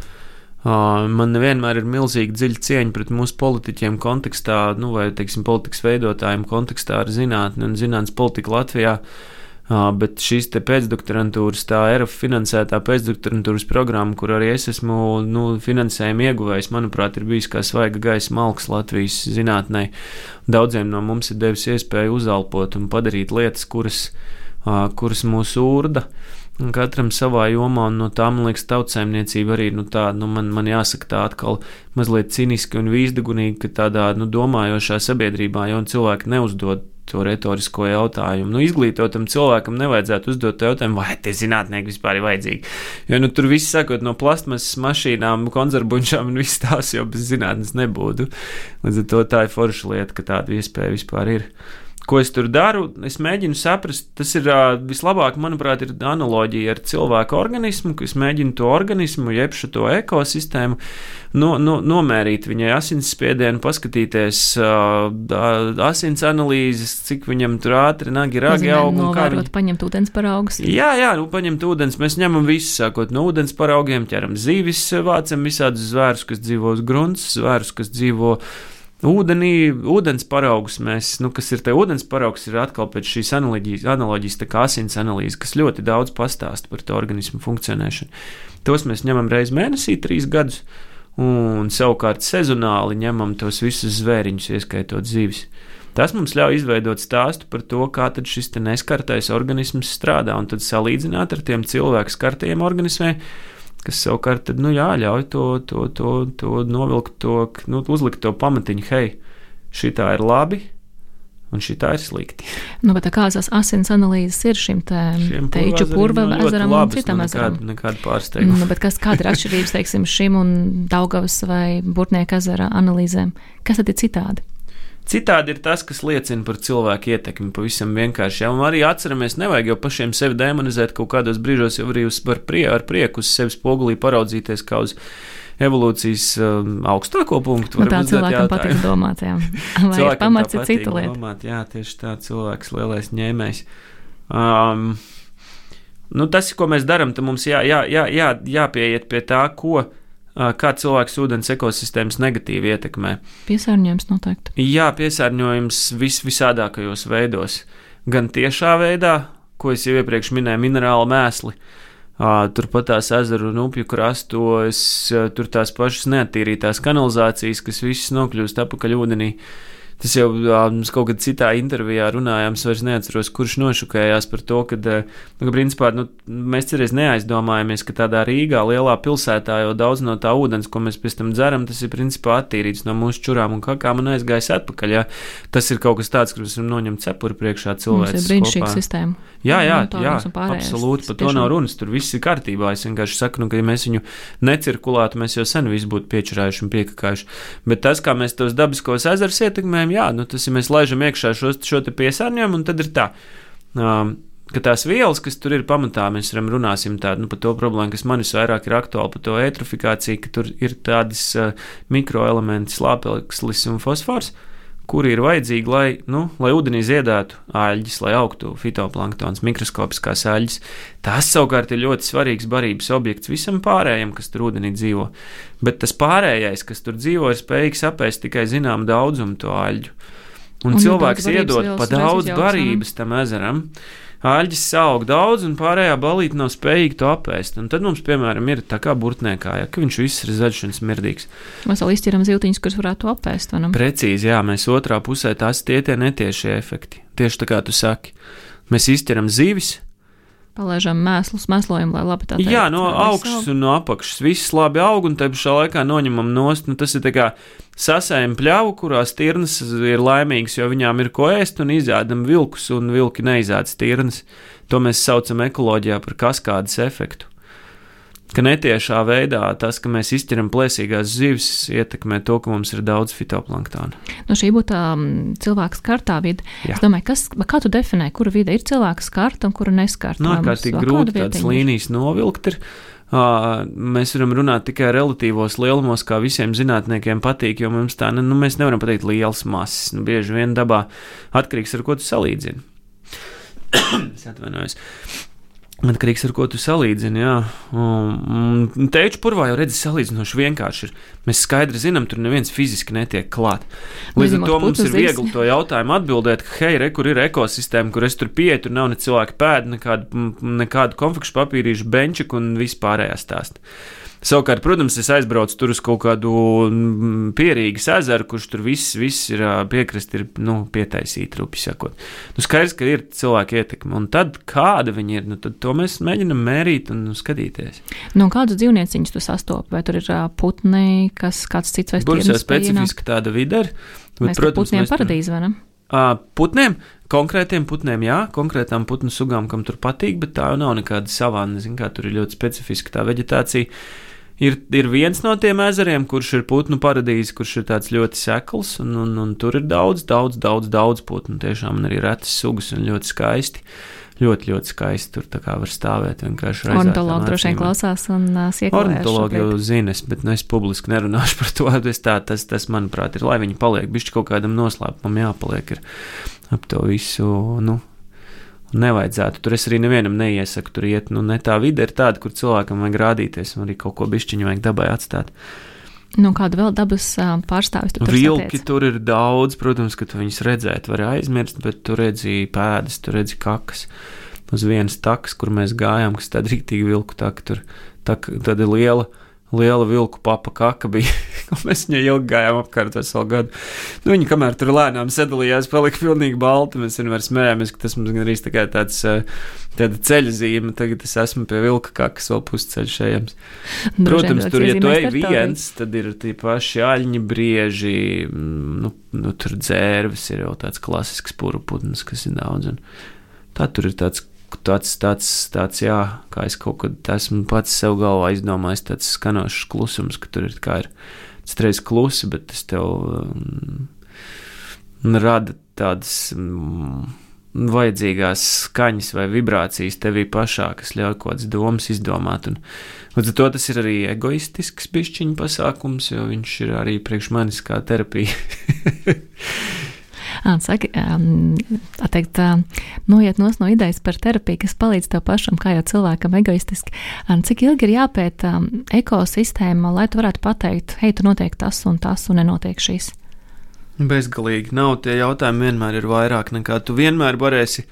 [0.64, 5.82] Uh, man nevienmēr ir milzīgi dziļa cieņa pret mūsu politiķiem kontekstā, nu, vai, teiksim, politikas
[5.84, 8.94] veidotājiem kontekstā ar zinātni un zinātnes politiku Latvijā.
[8.96, 9.33] Uh,
[9.68, 16.68] bet šīs pēcdoktorantūras, tā ERF finansētā pēcdoktorantūras programma, kur arī es esmu nu, finansējuma ieguvējis,
[16.74, 19.88] manuprāt, ir bijis kā svaiga gaisa malks Latvijas zinātnē.
[20.52, 24.10] Daudziem no mums ir devis iespēju uzelpot un padarīt lietas, kuras,
[25.00, 26.10] kuras mūsu urda.
[26.54, 30.68] Katram savā jomā, un no tā, man liekas, tautsēmniecība arī nu, tā, nu, man, man
[30.70, 31.58] jāsaka, tā atkal
[31.98, 38.50] mazliet ciniski un vīzdegunīgi, ka tādā nu, domājošā sabiedrībā jau cilvēki neuzdod to retorisko jautājumu.
[38.54, 42.74] Nu, izglītotam cilvēkam nevajadzētu uzdot jautājumu, vai tie zinātnieki vispār ir vajadzīgi.
[43.12, 47.74] Jo nu, tur viss sākot no plasmasas mašīnām, konzervbuļšām un viss tās jau bez zinātnes
[47.78, 48.30] nebūtu.
[48.86, 51.48] Līdz ar to tā ir forša lieta, ka tāda iespēja vispār ir
[52.06, 56.80] ko es tur daru, es mēģinu saprast, tas ir uh, vislabāk, manuprāt, ir analoģija ar
[56.84, 60.76] cilvēku organismu, ka es mēģinu to organismu, jeb šo ekosistēmu,
[61.40, 65.08] no, no, nomērīt viņai asinsspiedienu, paskatīties uh,
[65.88, 69.00] asins analīzes, cik viņam tur ātri nagi ragi aug.
[69.16, 70.60] Kā viņi paņemt ūdens paraugus.
[70.60, 75.48] Jā, jā, nu paņemt ūdens, mēs ņemam visu, sākot no ūdens paraugiem, ķeram zīvis, vācam
[75.48, 78.36] visādus zvērus, kas dzīvo uz grunts, zvērus, kas dzīvo
[79.04, 83.84] Ūdenī, ūdens paraugs, mēs, nu, kas ir te ūdens paraugs, ir atkal pēc šīs analoģijas,
[83.92, 88.24] analoģijas tā kā asins analīze, kas ļoti daudz pastāsta par to organismu funkcionēšanu.
[88.64, 90.62] Tos mēs ņemam reizi mēnesī, trīs gadus,
[91.20, 95.44] un savukārt sezonāli ņemam tos visus zvēriņus, ieskaitot zivis.
[95.94, 101.36] Tas mums ļauj izveidot stāstu par to, kā šis neskartais organisms strādā, un tad salīdzināt
[101.36, 103.20] ar tiem cilvēku skartajiem organismiem
[103.84, 108.32] kas savukārt tad, nu, jā, ļauj to, to, to, to novilkt, to, nu, uzlikt to
[108.36, 109.10] pamatiņu, hei,
[109.74, 110.62] šī tā ir labi.
[111.54, 112.42] Un šī tā ir slikti.
[112.82, 115.02] Nu, bet kādas asins analīzes ir šim te,
[115.54, 117.60] teiču purva ezeram un citam ezeram?
[117.60, 118.56] Nekāda, nekāda pārsteiguma.
[118.58, 120.50] Nu, bet kas, kāda ir atšķirības, teiksim, šim un
[120.90, 123.30] Daugavas vai Burtnieka ezera analīzēm?
[123.62, 124.42] Kas tad ir citādi?
[125.04, 128.46] Citādi ir tas, kas liecina par cilvēku ietekmi pavisam vienkārši.
[128.46, 132.64] Ja arī atceramies, nevajag jau pašiem sevi demonizēt kaut kādos brīžos, jau arī uz, prie,
[132.72, 134.96] ar prieku uz sevi spogulī paraudzīties kā uz
[135.62, 137.82] evolūcijas um, augstāko punktu.
[137.82, 139.34] Nu, tā cilvēkam patīk domāt, jā.
[139.90, 141.12] Vai ir pamats ir cita lieta?
[141.12, 143.60] Domāt, jā, tieši tā cilvēks lielais ņēmējs.
[144.32, 144.94] Um,
[146.16, 149.84] nu, tas, ko mēs darām, tad mums jā, jā, jā, jā, jāpieiet pie tā, ko
[150.34, 153.14] kā cilvēks ūdens ekosistēmas negatīvi ietekmē.
[153.48, 154.54] Piesārņojums noteikti.
[154.60, 157.62] Jā, piesārņojums vis visādākajos veidos.
[158.10, 159.14] Gan tiešā veidā,
[159.60, 161.54] ko es jau iepriekš minēju, minerāli mēsli.
[162.54, 164.80] Turpat tās ezeru un upju krastos,
[165.34, 169.32] tur tās pašas neattīrītās kanalizācijas, kas visas nokļūst apakaļ ūdenī.
[169.34, 174.42] Uh, Tas jau mums kaut kad citā intervijā runājām, es vairs neatceros, kurš nošukējās par
[174.44, 179.76] to, ka, nu, ka principā, nu, mēs cerēs neaizdomājamies, ka tādā Rīgā, lielā pilsētā, jau
[179.78, 183.22] daudz no tā ūdens, ko mēs pēc tam dzeram, tas ir principā attīrīts no mūsu
[183.28, 184.96] čurām un kakām un aizgājis atpakaļ.
[184.98, 185.04] Jā.
[185.54, 188.18] Tas ir kaut kas tāds, kur mēs varam noņemt cepuri priekšā cilvēkiem.
[188.18, 189.32] Tas ir brīnišķīga sistēma.
[189.44, 192.70] Jā, jā, jā absolūti, par to nav runas, tur viss ir kārtībā.
[192.72, 194.00] Es vienkārši saku, nu, ka ja mēs viņu
[194.48, 197.26] necirkulētu, mēs jau sen visu būtu piečurājuši un piekakājuši.
[197.68, 201.34] Bet tas, kā mēs tos dabiskos ezerus ietekmējam, jā, nu, tas ir mēs laižam iekšā
[201.36, 203.10] šo, šo piesārņojumu, un tad ir tā.
[203.74, 204.16] Um,
[204.54, 207.92] ka tās vielas, kas tur ir pamatā, mēs varam runāsim tādu, nu, par to problēmu,
[207.94, 211.52] kas man visvairāk ir aktuāla, par to eitrofikāciju, ka tur ir tādas uh,
[211.92, 214.32] mikroelementi, slāpeklis un fosfors,
[214.90, 220.58] kuri ir vajadzīgi, lai, nu, lai ūdenī ziedētu āļģis, lai augtu fitoplanktons, mikroskopiskās āļģis.
[221.04, 225.08] Tas savukārt ir ļoti svarīgs barības objekts visam pārējiem, kas tur ūdenī dzīvo.
[225.64, 229.94] Bet tas pārējais, kas tur dzīvo, ir spējīgs apēst tikai zinām daudzumu to āļģu.
[230.64, 233.64] Un, un cilvēks iedod pa daudz barības tam ezeram.
[234.24, 237.58] Āļģis aug daudz, un pārējā balīte nav spējīga to apēst.
[237.60, 241.28] Un tad mums, piemēram, ir tā kā burtniekā, ja viņš viss ir zaļš un smirdīgs.
[241.68, 243.52] Mēs vēl izķeram zīltiņus, kurus varētu apēst.
[243.76, 247.04] Precīzi, jā, mēs otrā pusē tās tie tie netiešie efekti.
[247.20, 248.16] Tieši tā kā tu saki.
[248.72, 249.74] Mēs izķeram zivis,
[250.54, 252.52] Palaižam mēslus, mēslojam, lai labi tā teikt.
[252.52, 256.68] Jā, no augšas un no apakšas viss labi aug, un te pašā laikā noņemam nost.
[256.70, 257.32] Nu, tas ir kā
[257.74, 262.94] sasējam pļauju, kurās tirnas ir laimīgas, jo viņām ir ko ēst, un izēdam vilkus, un
[262.94, 264.22] vilki neizēd tirnas.
[264.70, 267.33] To mēs saucam ekoloģijā par kaskādes efektu
[268.34, 273.14] ka netiešā veidā tas, ka mēs izķeram plēsīgās zivis, ietekmē to, ka mums ir daudz
[273.16, 273.94] fitoplanktona.
[274.28, 275.04] Nu, šī būtu um,
[275.40, 276.46] cilvēka skartā vide.
[276.66, 276.76] Jā.
[276.76, 280.24] Es domāju, kas, kā tu definē, kura vide ir cilvēka skarta un kura neskarta?
[280.24, 282.52] Nu, kā tik grūti tādas līnijas novilkt.
[282.52, 282.60] Ir.
[283.14, 288.24] Uh, mēs varam runāt tikai relatīvos lielumos, kā visiem zinātniekiem patīk, jo mums tā, nu,
[288.38, 289.92] mēs nevaram pateikt liels masas.
[289.94, 290.86] Nu, bieži vien dabā
[291.36, 292.64] atkarīgs ar ko tu salīdzini.
[294.16, 294.78] es atvainojos.
[295.84, 297.20] Atkarīgs ar ko tu salīdzini.
[297.20, 297.34] Jā.
[297.76, 300.86] Un teču purvā jau redzi salīdzinoši vienkārši.
[300.88, 300.94] Ir.
[301.28, 303.66] Mēs skaidri zinām, tur neviens fiziski netiek klāt.
[304.16, 307.92] Līdz ar to mums ir viegli to jautājumu atbildēt, ka, hei, re, kur ir ekosistēma,
[307.92, 310.24] kur es tur pieeju, tur nav ne cilvēka pēda, nekādu,
[310.62, 313.60] nekādu konfekšu papīrīšu, benčiku un vispārējā stāstu.
[314.24, 316.30] Savukārt, protams, es aizbraucu tur uz kaut kādu
[316.70, 321.98] mm, pierīgas ezeru, kurš tur viss, viss ir piekrasti, ir nu, pietaisīti, rupi sakot.
[322.36, 325.98] Nu, skaidrs, ka ir cilvēka ietekme, un tad kāda viņi ir, nu, tad to mēs
[326.04, 327.82] mēģinam mērīt un skatīties.
[328.16, 329.74] Nu, kādus dzīvnieciņus tu sastopi?
[329.76, 330.08] Vai tur ir
[330.40, 332.08] putni, kas kāds cits vai cits?
[332.08, 333.70] Tur jau specifiski tāda vide ir.
[334.22, 335.52] Mēs protams, putniem mēs paradīzi, vai ne?
[336.38, 336.78] Putniem,
[337.12, 341.60] konkrētiem putniem, jā, konkrētām putnu sugām, kam tur patīk, bet tā jau nav nekāda savāna.
[341.62, 343.68] Zin, kā tur ir ļoti specifiska tā veģetācija.
[344.42, 348.76] Ir, ir viens no tiem ezeriem, kurš ir putnu paradīze, kurš ir tāds ļoti sekls,
[348.82, 351.38] un, un, un tur ir daudz, daudz, daudz, daudz putnu.
[351.42, 353.62] Tiešām arī retas sugas un ļoti skaisti.
[354.22, 356.22] Ļoti, ļoti skaisti tur tā kā var stāvēt.
[356.26, 358.84] Ornitologi droši vien klausās un uh, sieklē.
[358.84, 361.70] Ornitologi jau zina, bet nu, es publiski nerunāšu par to.
[361.94, 365.74] Tā, tas, tas, manuprāt, ir, lai viņi paliek, bišķi kaut kādam noslēpumam jāpaliek
[366.54, 367.26] ap to visu,
[367.64, 367.80] nu,
[368.80, 369.42] nevajadzētu.
[369.44, 371.12] Tur es arī nevienam neiesaku tur iet.
[371.14, 374.48] Nu, ne tā vide ir tāda, kur cilvēkam vajag rādīties, un arī kaut ko bišķiņu
[374.48, 375.32] vajag dabai atstāt.
[376.14, 378.14] Nu, kāda vēl dabas uh, pārstāvis tur ir?
[378.14, 383.00] Vilki tur ir daudz, protams, ka tu viņus redzēt, var aizmirst, bet tu redzi pēdas,
[383.02, 383.88] tu redzi kakas.
[384.54, 387.62] Uz vienas takas, kur mēs gājām, kas tāda rīktīgi vilku taka, tur
[388.06, 389.08] tā, tāda liela
[389.58, 391.12] liela vilku papa kaka bija.
[391.66, 393.62] mēs viņai ilgi gājām apkārt veselu gadu.
[394.04, 396.80] Nu, viņa kamēr tur lēnām sadalījās, palika pilnīgi balta.
[396.82, 399.04] Mēs vienmēr smējāmies, ka tas mums gan arī tā tāds.
[399.74, 403.32] Tāda ceļa zīme, tagad es esmu pie vilka kakas, vēl pusceļš ejams.
[403.96, 407.96] Protams, tur, ja tu ej viens, tad ir tie paši aļņi, brieži,
[408.28, 412.70] mm, nu, nu tur dzērvis ir jau tāds klasisks puruputns, kas ir daudz.
[412.70, 412.78] Un
[413.58, 414.22] tā tur ir tāds
[414.66, 415.98] tāds, tāds, tāds, jā,
[416.34, 420.56] kā es kaut kad esmu pats sev galvā izdomājis, tāds skanošs klusums, ka tur ir
[420.64, 420.90] kā ir
[421.48, 423.88] streiz klusi, bet tas tev um,
[425.02, 427.06] rada tādas um,
[427.54, 432.50] vajadzīgās skaņas vai vibrācijas tevī pašā, kas ļauj kaut kādas domas izdomāt.
[432.50, 432.60] Un,
[433.14, 437.60] Līdz ar to tas ir arī egoistisks pišķiņu pasākums, jo viņš ir arī priekš manis
[437.62, 438.34] kā terapija.
[440.44, 442.38] Saki, tā teikt,
[443.08, 446.92] noiet no idejas par terapiju, kas palīdz tev pašam, kā jau cilvēkam, egoistiski.
[447.48, 448.58] Cik ilgi ir jāpēta
[448.92, 453.14] ekosistēma, lai tu varētu pateikt, hei, tu notiek tas un tas, un nenotiek šīs?
[453.94, 457.86] Bezgalīgi nav tie jautājumi, vienmēr ir vairāk nekā tu vienmēr varēsi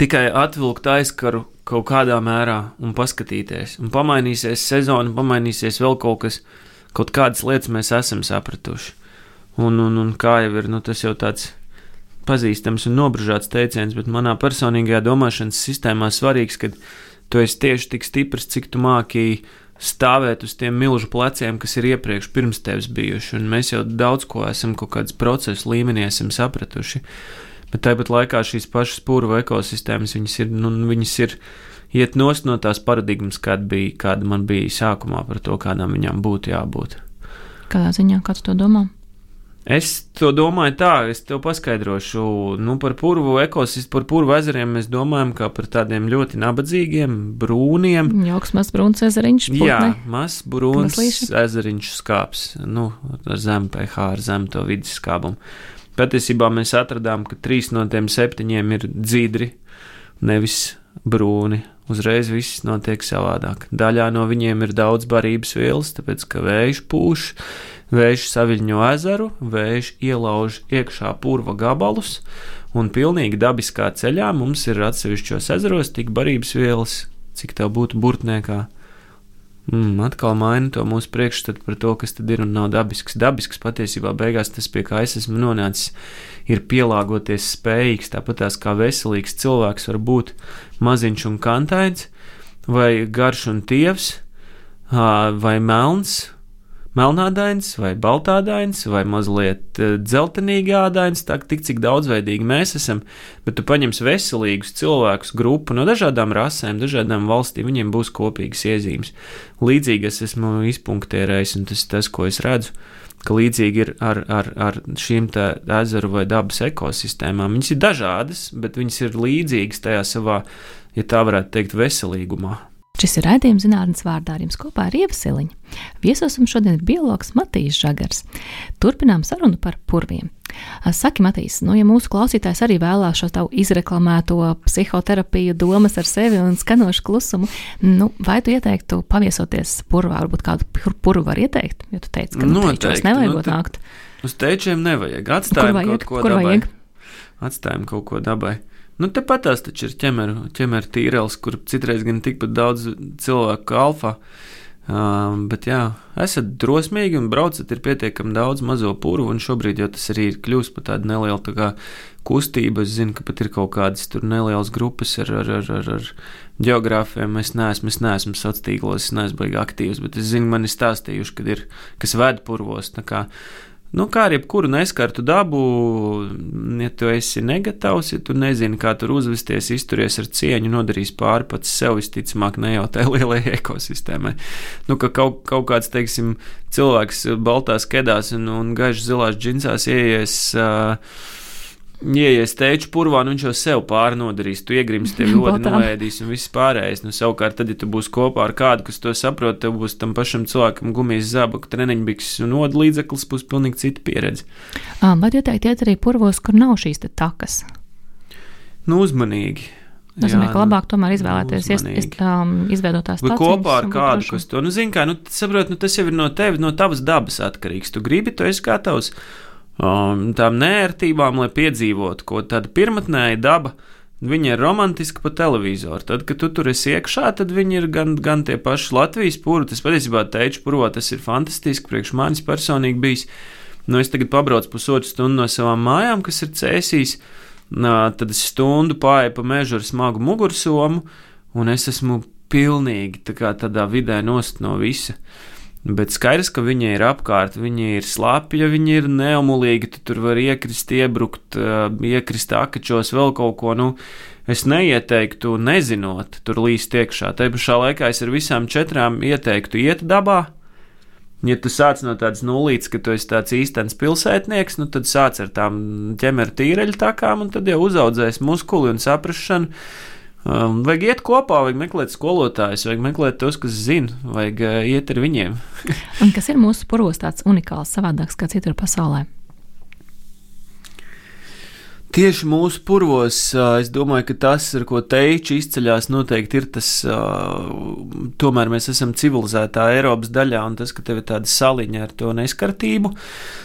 [0.00, 3.76] tikai atvilkt aizkaru kaut kādā mērā un paskatīties.
[3.82, 6.40] Un pamainīsies sezona, pamainīsies vēl kaut kas,
[6.96, 9.01] kaut kādas lietas mēs esam sapratuši.
[9.60, 11.50] Un, un, un kā jau ir, nu, tas jau tāds
[12.28, 16.70] pazīstams un nobružāts teiciens, bet manā personīgajā domāšanas sistēmā svarīgs, ka
[17.32, 19.42] tu esi tieši tik stiprs, cik tu māki
[19.82, 23.36] stāvēt uz tiem milzu pleciem, kas ir iepriekš pirms tevis bijuši.
[23.40, 27.02] Un mēs jau daudz ko esam kaut kādas procesu līmenī sapratuši.
[27.72, 31.38] Bet tāpat laikā šīs pašas pūru ekosistēmas, viņas ir, nu, viņas ir
[31.96, 36.20] iet nost no tās paradigmas, kāda, bija, kāda man bija sākumā par to, kādām viņām
[36.24, 36.98] būtu jābūt.
[37.72, 38.90] Kādā ziņā, kāds to domā?
[39.62, 42.22] Es to domāju tā, es tev paskaidrošu.
[42.58, 48.10] Nu, par purvu ekosistēmu, par purvu ezeriem mēs domājam kā par tādiem ļoti nabadzīgiem, brūniem.
[48.26, 49.48] Jauks mazs brūns ezeriņš.
[49.54, 49.68] Putne.
[49.68, 49.78] Jā,
[50.10, 50.98] mazs brūns
[51.30, 52.90] ezeriņš skāps, nu,
[53.22, 55.38] ar zemu pH, ar zemu to vidas skābumu.
[55.94, 59.52] Patiesībā mēs atradām, ka trīs no tiem septiņiem ir dzidri,
[60.26, 60.72] nevis
[61.06, 61.62] brūni.
[61.90, 63.66] Uzreiz viss notiek savādāk.
[63.74, 67.30] Daļā no viņiem ir daudz barības vielas, tāpēc ka vējš pūš,
[67.92, 72.22] Vējš saviļņo ezeru, vējš ielauž iekšā purva gabalus,
[72.72, 76.94] un pilnīgi dabiskā ceļā mums ir atsevišķos ezeros tik barības vielas,
[77.36, 78.62] cik tā būtu burtniekā.
[79.70, 83.14] Mm, atkal maina to mūsu priekšstatu par to, kas tad ir un nav dabisks.
[83.14, 85.92] Dabisks patiesībā beigās tas, pie kā es esmu nonācis,
[86.50, 88.10] ir pielāgoties spējīgs.
[88.16, 90.34] Tāpat tās kā veselīgs cilvēks var būt
[90.82, 92.08] maziņš un kantains,
[92.66, 94.16] vai garš un tievs,
[94.90, 96.32] vai melns,
[96.98, 103.02] melnādains, vai baltādains, vai mazliet uh, dzeltenīgādains, tā tik cik daudzveidīgi mēs esam,
[103.46, 109.14] bet tu paņemsi veselīgus cilvēkus grupu no dažādām rasēm, dažādām valstīm, viņiem būs kopīgas iezīmes.
[109.64, 112.76] Līdzīgi es esmu izpunktierējis, un tas ir tas, ko es redzu.
[113.22, 115.28] Ka līdzīgi ir ar, ar, ar šīm
[115.78, 117.54] ezeru vai dabas ekosistēmām.
[117.54, 120.42] Viņas ir dažādas, bet viņas ir līdzīgas tajā savā,
[120.98, 122.58] ja tā varētu teikt, veselīgumā.
[123.02, 125.56] Šis ir raidījums zinātnes vārdā ar jums kopā ar Ievasiliņu.
[126.04, 128.20] Viesos mums šodien biologs Matīs Žagars.
[128.78, 130.28] Turpinām sarunu par purviem.
[130.86, 134.38] Saki, Matīs, nu, ja mūsu klausītājs arī vēlās šo tavu izreklamēto
[134.68, 137.48] psihoterapiju, domas ar sevi un skanošu klusumu,
[137.82, 140.68] nu, vai tu ieteiktu paviesoties purvā, varbūt kādu
[141.02, 143.80] purvu var ieteikt, jo tu teici, ka nu, teičos nevajagot nu, nākt.
[144.22, 146.44] Uz teičiem nevajag, atstājam vajag, kaut ko kur dabai.
[146.50, 146.68] vajag?
[147.42, 148.60] Atstājam kaut ko dabai.
[149.00, 152.90] Nu, tepat tās taču ir ķemeru, ķemeru tīrels, kur citreiz gan tikpat daudz
[153.22, 154.16] cilvēku kā alfa.
[154.82, 159.86] Um, bet jā, esat drosmīgi un braucat, ir pietiekami daudz mazo purvu, un šobrīd jau
[159.94, 161.68] tas arī ir kļūst par tādu nelielu tā kā,
[162.26, 162.82] kustību.
[162.82, 166.08] Es zinu, ka pat ir kaut kādas tur nelielas grupas ar, ar, ar, ar, ar
[166.62, 167.38] geogrāfiem.
[167.40, 170.74] Es neesmu, es neesmu sociālos tīklos, es neesmu baigi aktīvs, bet es zinu, man ir
[170.74, 171.66] stāstījuši, kad ir
[172.02, 172.92] kas ved purvos.
[173.92, 175.58] Nu, kā ar jebkuru neskartu dabu,
[176.80, 181.44] ja tu esi negatavs, ja tu nezini, kā tur uzvesties, izturies ar cieņu, nodarīs pāri
[181.50, 184.32] pats sev, visticamāk, ne jau tai lielajai ekosistēmai.
[184.88, 186.38] Nu, ka kaut, kaut kāds, teiksim,
[186.72, 190.40] cilvēks baltās kedās un, un gaišs zilās džinsās ieies.
[190.56, 190.96] Uh,
[192.02, 196.32] ieies teču purvā, nu viņš jau sev pāri nodarīs, tu iegrims, tev ļoti noēdīs un
[196.32, 197.04] viss pārējais.
[197.06, 200.14] Nu, savukārt, tad, ja tu būsi kopā ar kādu, kas to saprot, tev būs tam
[200.18, 204.48] pašam cilvēkam gumijas zābaku, treniņbiks un odu līdzeklis, būs pilnīgi cita pieredze.
[205.02, 207.62] Vai ieteikt iet arī purvos, kur nav šīs takas?
[208.88, 209.70] Nu, uzmanīgi.
[210.12, 213.38] Tas nozīmē, ka labāk tomēr izvēlēties, ies, ies, um, izveidot tās lietas.
[213.40, 216.60] Kopā ar kādu, kas to, nu, zina, nu, saprot, nu, tas jau ir no tevis,
[216.60, 217.94] no tavas dabas atkarīgs.
[217.94, 219.08] Tu gribi, tu esi gatavs
[219.82, 223.74] um, tām nērtībām, lai piedzīvotu ko tādu pirmotnēju dabu.
[224.22, 225.98] Viņa ir romantiska pa televizoru.
[226.06, 229.66] Tad, kad tu tur esi iekšā, tad viņi ir gan, gan tie paši Latvijas pūri.
[229.66, 231.88] Tas patiesībā teicu, purvā tas ir fantastiski.
[231.90, 233.26] Priekš manis personīgi bijis.
[233.90, 237.16] Nu, es tagad pabraucu pusotru stundu no savām mājām, kas ir cēsīs.
[237.74, 241.02] Tad es stundu pārēju pa mežu ar smagu mugursomu,
[241.58, 242.20] un es esmu
[242.52, 245.16] pilnīgi tā tādā vidē nost no visa.
[245.82, 250.38] Bet skaidrs, ka viņa ir apkārt, viņa ir slapja, viņa ir neumulīga, tu tur var
[250.38, 253.74] iekrist, iebrukt, iekrist akačos, vēl kaut ko.
[253.74, 253.88] Nu,
[254.46, 257.32] es neieteiktu, nezinot, tur līst iekšā.
[257.34, 260.44] Te pašā laikā es ar visām četrām ieteiktu iet dabā.
[261.42, 265.42] Ja tu sāc no tādas nulītes, ka tu esi tāds īstenis pilsētnieks, nu tad sāc
[265.42, 269.74] ar tām ķemeru tīreļu takām, un tad jau uzaudzēs muskuli un saprašanu
[270.42, 275.12] Um, vajag iet kopā, vajag meklēt skolotājus, vajag meklēt tos, kas zina, vajag uh, iet
[275.14, 275.54] ar viņiem.
[276.24, 279.22] Un kas ir mūsu puros tāds unikāls, savādāks kā citur pasaulē?
[282.12, 283.36] Tieši mūsu purvos,
[283.80, 286.88] es domāju, ka tas, ar ko teiči izceļas, noteikti ir tas,
[288.42, 292.34] tomēr mēs esam civilizētā Eiropas daļā, un tas, ka tev ir tāda saliņa ar to
[292.36, 293.14] neskartību,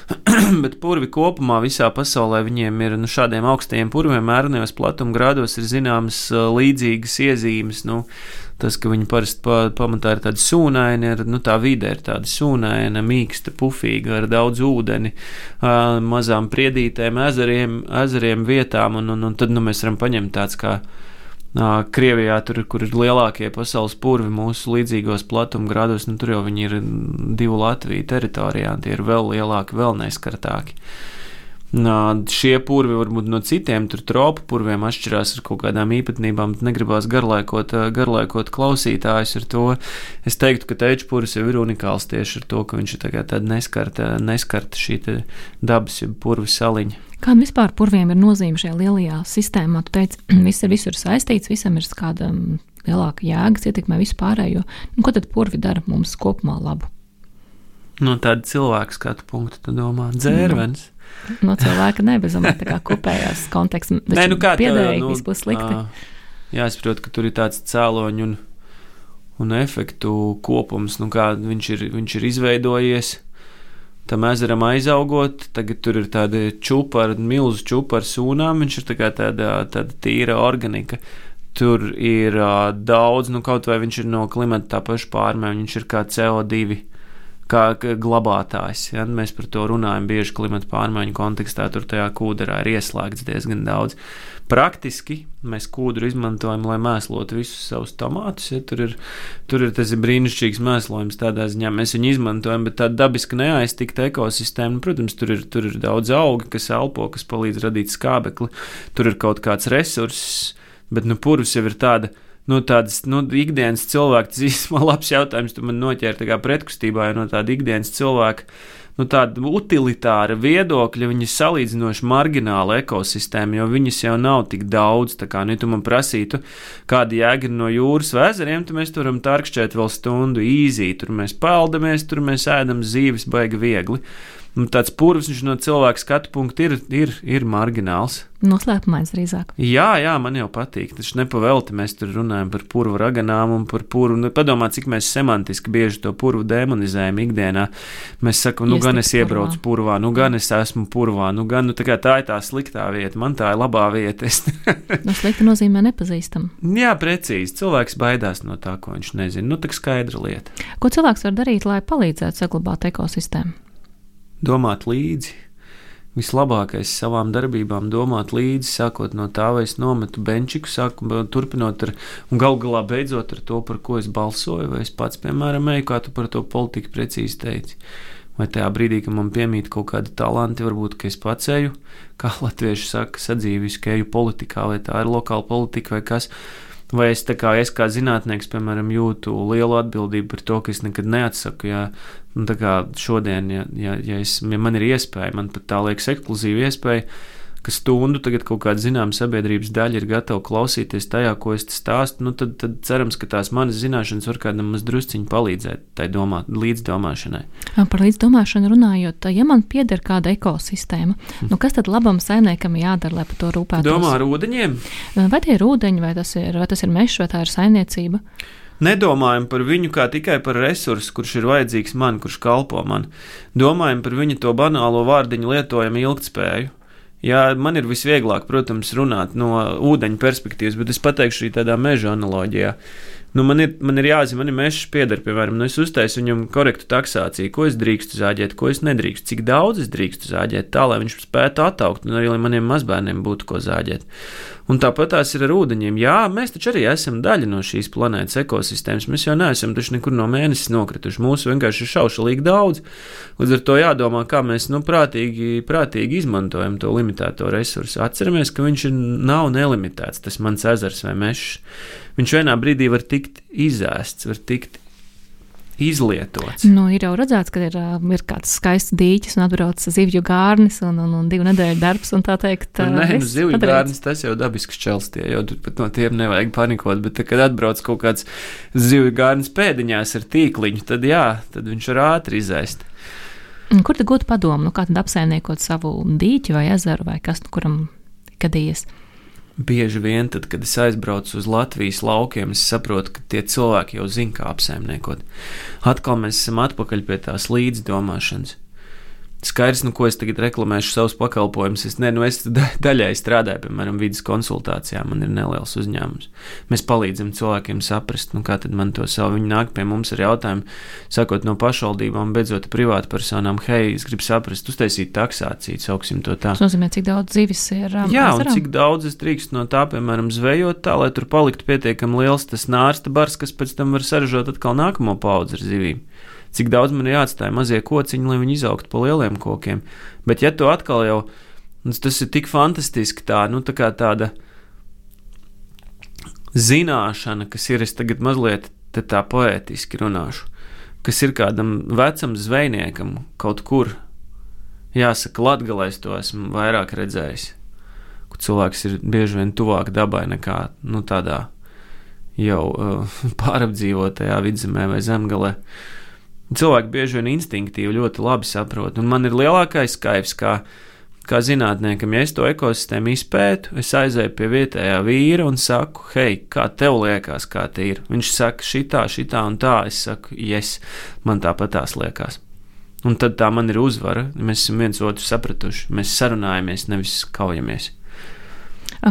[0.63, 6.23] bet purvi kopumā visā pasaulē viņiem ir nu, šādiem augstajiem purviem, mērenajos platumgrādos ir zināmas
[6.31, 7.83] līdzīgas iezīmes.
[7.89, 8.05] Nu,
[8.57, 12.25] Tas, ka viņi parasti pa, pamatā ir tādi sūnaini, ir, nu, tā vide ir tāda
[12.25, 19.37] sūnaina, mīksta, pufīga, ar daudz ūdeni, uh, mazām priedītēm, ezeriem, ezeriem vietām, un, un, un
[19.37, 21.05] tad nu, mēs varam paņemt tāds kā uh,
[21.93, 26.75] Krievijā, tur, kur ir lielākie pasaules purvi mūsu līdzīgos platumgrādos, nu, tur jau viņi ir
[27.39, 30.75] divu Latviju teritorijā, tie ir vēl lielāki, vēl neskartāki.
[31.67, 38.51] Šie purvi varbūt no citiem tropu purviem atšķirās ar kaut kādām īpatnībām, negribās garlaikot, garlaikot
[38.55, 39.65] klausītājus ar to.
[40.23, 43.43] Es teiktu, ka teču purvs jau ir unikāls tieši ar to, ka viņš ir tāda
[43.43, 45.01] neskarta, neskarta šī
[45.59, 47.03] dabas purva saliņa.
[47.17, 49.83] Kāda vispār purviem ir nozīme šajā lielajā sistēmā?
[49.87, 52.31] Tu teici, viss ir visur saistīts, visam ir kāda
[52.87, 54.63] lielāka jēga, ietekmē visu pārējo.
[54.95, 56.87] Nu, ko tad purvi dara mums kopumā labu?
[57.99, 60.83] No tāda cilvēka skatu punkta, tu domā, dzērvens.
[60.85, 60.96] Nu.
[61.43, 63.99] No cilvēka nebezumā, tā kā kopējās konteksts.
[64.07, 65.81] Nē, nu kā piedēji, nu, viss būs slikti.
[66.55, 68.35] Jāsaprot, ka tur ir tāds cēloņu un,
[69.43, 70.11] un efektu
[70.45, 73.13] kopums, nu kā viņš ir, viņš ir izveidojies.
[74.07, 78.85] Tam ezeram aizaugot, tagad tur ir tāda čūpa ar milzu čūpu ar sūnām, viņš ir
[78.87, 81.01] tā tāda, tāda tīra organika.
[81.57, 85.75] Tur ir uh, daudz, nu kaut vai viņš ir no klimata tā paša pārmaiņa, viņš
[85.81, 86.77] ir kā CO2
[87.51, 88.91] kā glabātājs.
[88.93, 89.05] Ja?
[89.07, 93.97] Mēs par to runājam bieži klimata pārmaiņu kontekstā, tur tajā kūderā ir ieslēgts diezgan daudz.
[94.47, 98.51] Praktiski mēs kūdru izmantojam, lai mēslotu visus savus tomātus.
[98.53, 98.61] Ja?
[98.67, 98.93] Tur, ir,
[99.51, 104.07] tur ir tas ir brīnišķīgs mēslojums, tādā ziņā mēs viņu izmantojam, bet tāda dabiski neaiztikta
[104.11, 104.77] ekosistēma.
[104.77, 108.51] Nu, protams, tur ir, tur ir daudz augi, kas elpo, kas palīdz radīt skābekli,
[108.95, 110.55] tur ir kaut kāds resurss,
[110.93, 112.15] bet nu, purvs jau ir tāds
[112.51, 117.29] nu, tādas nu, ikdienas cilvēka, tas īstenībā labs jautājums, tu man noķēri pretkustībā, jo no
[117.31, 118.47] tāda ikdienas cilvēka.
[118.97, 125.13] Nu, tāda utilitāra viedokļa, viņa ir salīdzinoši margināla ekosistēma, jo viņas jau nav tik daudz.
[125.19, 126.39] Tā kā nu, tu man prasītu,
[126.89, 130.89] kāda jēga no jūras vai ezeriem, tad mēs turam tarkšķēt vēl stundu īzī.
[130.97, 134.01] Tur mēs peldamies, tur mēs ēdam zīves baigi viegli
[134.57, 138.25] nu, tāds purvs no cilvēka skatu punkta ir, ir, ir margināls.
[138.45, 139.55] Noslēpumains drīzāk.
[139.57, 140.91] Jā, jā, man jau patīk.
[140.99, 144.19] Tas nepavēlti mēs tur runājam par purvu raganām un par purvu.
[144.21, 147.65] Nu, padomā, cik mēs semantiski bieži to purvu demonizējam ikdienā.
[148.21, 151.73] Mēs sakam, nu gan es iebraucu purvā, nu gan es esmu purvā, nu gan nu,
[151.77, 154.29] tā, tā ir tā sliktā vieta, man tā ir labā vieta.
[155.07, 156.51] nu, slikta nozīmē nepazīstam.
[156.77, 157.57] Jā, precīzi.
[157.57, 159.49] Cilvēks baidās no tā, ko viņš nezina.
[159.49, 160.53] Nu, tā skaidra lieta.
[160.77, 163.66] Ko cilvēks var darīt, lai palīdzētu saglabāt ekosistēmu?
[164.45, 165.35] Domāt līdzi.
[166.17, 171.93] Vislabākais savām darbībām domāt līdzi, sākot no tā, vai es nometu benčiku, sāku, turpinot ar,
[172.31, 175.85] un gal galā beidzot ar to, par ko es balsoju, vai es pats, piemēram, eju,
[175.91, 177.77] kā tu par to politiku precīzi teici.
[178.37, 181.75] Vai tajā brīdī, kad man piemīt kaut kādi talanti, varbūt es pats eju,
[182.21, 186.31] kā latvieši saka, sadzīviski eju politikā, vai tā ir lokāla politika vai kas
[186.95, 191.09] Vai es, kā, es kā zinātnieks, piemēram, jūtu lielu atbildību par to, ka es nekad
[191.11, 191.67] neatsaku.
[191.67, 191.81] Ja,
[192.37, 192.59] nu,
[192.97, 197.07] šodien, ja, ja, ja, es, ja man ir iespēja, man pat tā liekas ekskluzīva iespēja
[197.67, 202.23] ka stundu tagad kaut kāda zināma sabiedrības daļa ir gatava klausīties tajā, ko es stāstu,
[202.23, 207.41] nu tad, tad cerams, ka tās manas zināšanas var kādam mazdrusciņi palīdzēt tai domāt, līdzdomāšanai.
[207.75, 211.17] Par līdzdomāšanu runājot, ja man pieder kāda ekosistēma,
[211.49, 213.89] nu kas tad labam saimniekam jādara, lai par to rūpētos?
[213.89, 214.77] Domā ar ūdeņiem?
[215.27, 218.23] Vai tie ir ūdeņi, vai tas ir, vai tas ir mežs, vai tā ir saimniecība?
[218.83, 223.07] Nedomājam par viņu kā tikai par resursu, kurš ir vajadzīgs man, kurš kalpo man.
[223.57, 226.73] Domājam par viņu to banālo vārdiņu lietojumu ilgtspēju.
[227.25, 232.13] Jā, man ir visvieglāk, protams, runāt no ūdeņa perspektīvas, bet es pateikšu arī tādā meža
[232.13, 232.75] analoģijā.
[233.37, 236.39] Nu, man, ir, man ir jāzina, man ir mežs pieder, piemēram, nu, es uztaisu viņam
[236.49, 240.87] korektu taksāciju, ko es drīkstu zāģēt, ko es nedrīkstu, cik daudz es drīkstu zāģēt, tā
[240.89, 244.07] lai viņš spētu attaukt, un arī lai maniem mazbērniem būtu ko zāģēt.
[244.67, 245.99] Un tāpat tās ir ar ūdeņiem.
[246.01, 249.05] Jā, mēs taču arī esam daļa no šīs planētas ekosistēmas.
[249.07, 251.21] Mēs jau neesam taču nekur no mēnesis nokrituši.
[251.23, 252.81] Mūsu vienkārši ir šaušalīgi daudz.
[253.39, 258.01] Līdz ar to jādomā, kā mēs nu, prātīgi, prātīgi izmantojam to limitēto resursu.
[258.03, 258.99] Atceramies, ka viņš ir,
[259.31, 261.61] nav nelimitēts, tas mans ezers vai mežs.
[262.17, 264.79] Viņš vienā brīdī var tikt izēsts, var tikt
[265.77, 266.65] izlietots.
[266.65, 270.97] Nu, ir jau redzēts, ka ir, ir kāds skaists dīķis un atbrauc zivju gārnis un,
[271.03, 272.13] un, un divu nedēļu darbs.
[272.25, 273.73] Tā teikt, nu, nē, nu, zivju padarīts.
[273.73, 277.01] gārnis tas jau dabisks čelstie, jo pat no tiem nevajag panikot.
[277.05, 278.25] Bet, tad, kad atbrauc kaut kāds
[278.73, 282.85] zivju gārnis pēdiņās ar tīkliņu, tad jā, tad viņš var ātri izēst.
[283.83, 284.69] Kur tad gūt padomu?
[284.69, 287.81] Nu, kā tad apsaimniekot savu dīķi vai ezeru vai kas, nu, kuram
[288.41, 288.87] gadījies?
[289.57, 294.07] Bieži vien, tad, kad es aizbraucu uz Latvijas laukiem, es saprotu, ka tie cilvēki jau
[294.07, 295.25] zina, kā apsaimniekot.
[295.89, 298.55] Atkal mēs esam atpakaļ pie tās līdzdomāšanas.
[299.45, 301.83] Skaidrs, nu, ko es tagad reklamēšu savus pakalpojumus.
[301.85, 302.39] Es, ne, nu, es
[302.85, 305.03] daļai strādāju, piemēram, vidas konsultācijā.
[305.05, 306.31] Man ir neliels uzņēmums.
[306.71, 309.35] Mēs palīdzam cilvēkiem saprast, nu, kā tad man to savu.
[309.37, 310.65] Viņi nāk pie mums ar jautājumu,
[311.13, 313.61] sākot no pašvaldībām, beidzot privātu personām.
[313.67, 316.55] Hei, es gribu saprast, uztaisīt taksāciju, sauksim to tā.
[316.57, 317.93] Tas nozīmē, cik daudz zivis ir.
[317.93, 321.69] Um, Jā, un cik daudz es drīkstu no tā, piemēram, zvejot tā, lai tur paliktu
[321.69, 326.06] pietiekami liels tas nārsta bars, kas pēc tam var saražot atkal nākamo paudzi ar zivīm
[326.57, 329.83] cik daudz man ir jāatstāj mazie kociņi, lai viņi izaugtu pa lieliem kokiem.
[330.27, 331.19] Bet, ja tu atkal jau
[331.87, 334.33] Un tas ir tik fantastiski, tā, nu, tā kā tāda
[336.51, 340.49] zināšana, kas ir, es tagad mazliet tā poētiski runāšu,
[341.05, 343.93] kas ir kādam vecam zvejniekam kaut kur.
[344.97, 345.45] Jāsaka,
[345.87, 347.51] es to esmu vairāk redzējis,
[348.33, 351.45] kur cilvēks ir bieži vien tuvāk dabai nekā nu, tādā
[352.35, 355.53] jau uh, pārapdzīvotajā vidzemē vai zemgalē.
[356.47, 360.61] Cilvēki bieži vien instinktīvi ļoti labi saprot, un man ir lielākais kaivs, kā
[361.27, 366.37] kā zinātniekam, ja es to ekosistēmu izpētu, es aizēju pie vietējā vīra un saku, hei,
[366.51, 368.01] kā tev liekas, kā te ir?
[368.07, 369.81] Viņš saka, šitā, šitā un tā.
[369.89, 370.77] Es saku, yes,
[371.27, 372.39] man tāpat tās liekas.
[373.07, 374.27] Un tad tā man ir uzvara.
[374.35, 375.91] Mēs esam viens otru sapratuši.
[375.95, 377.91] Mēs sarunājamies, nevis kaujamies.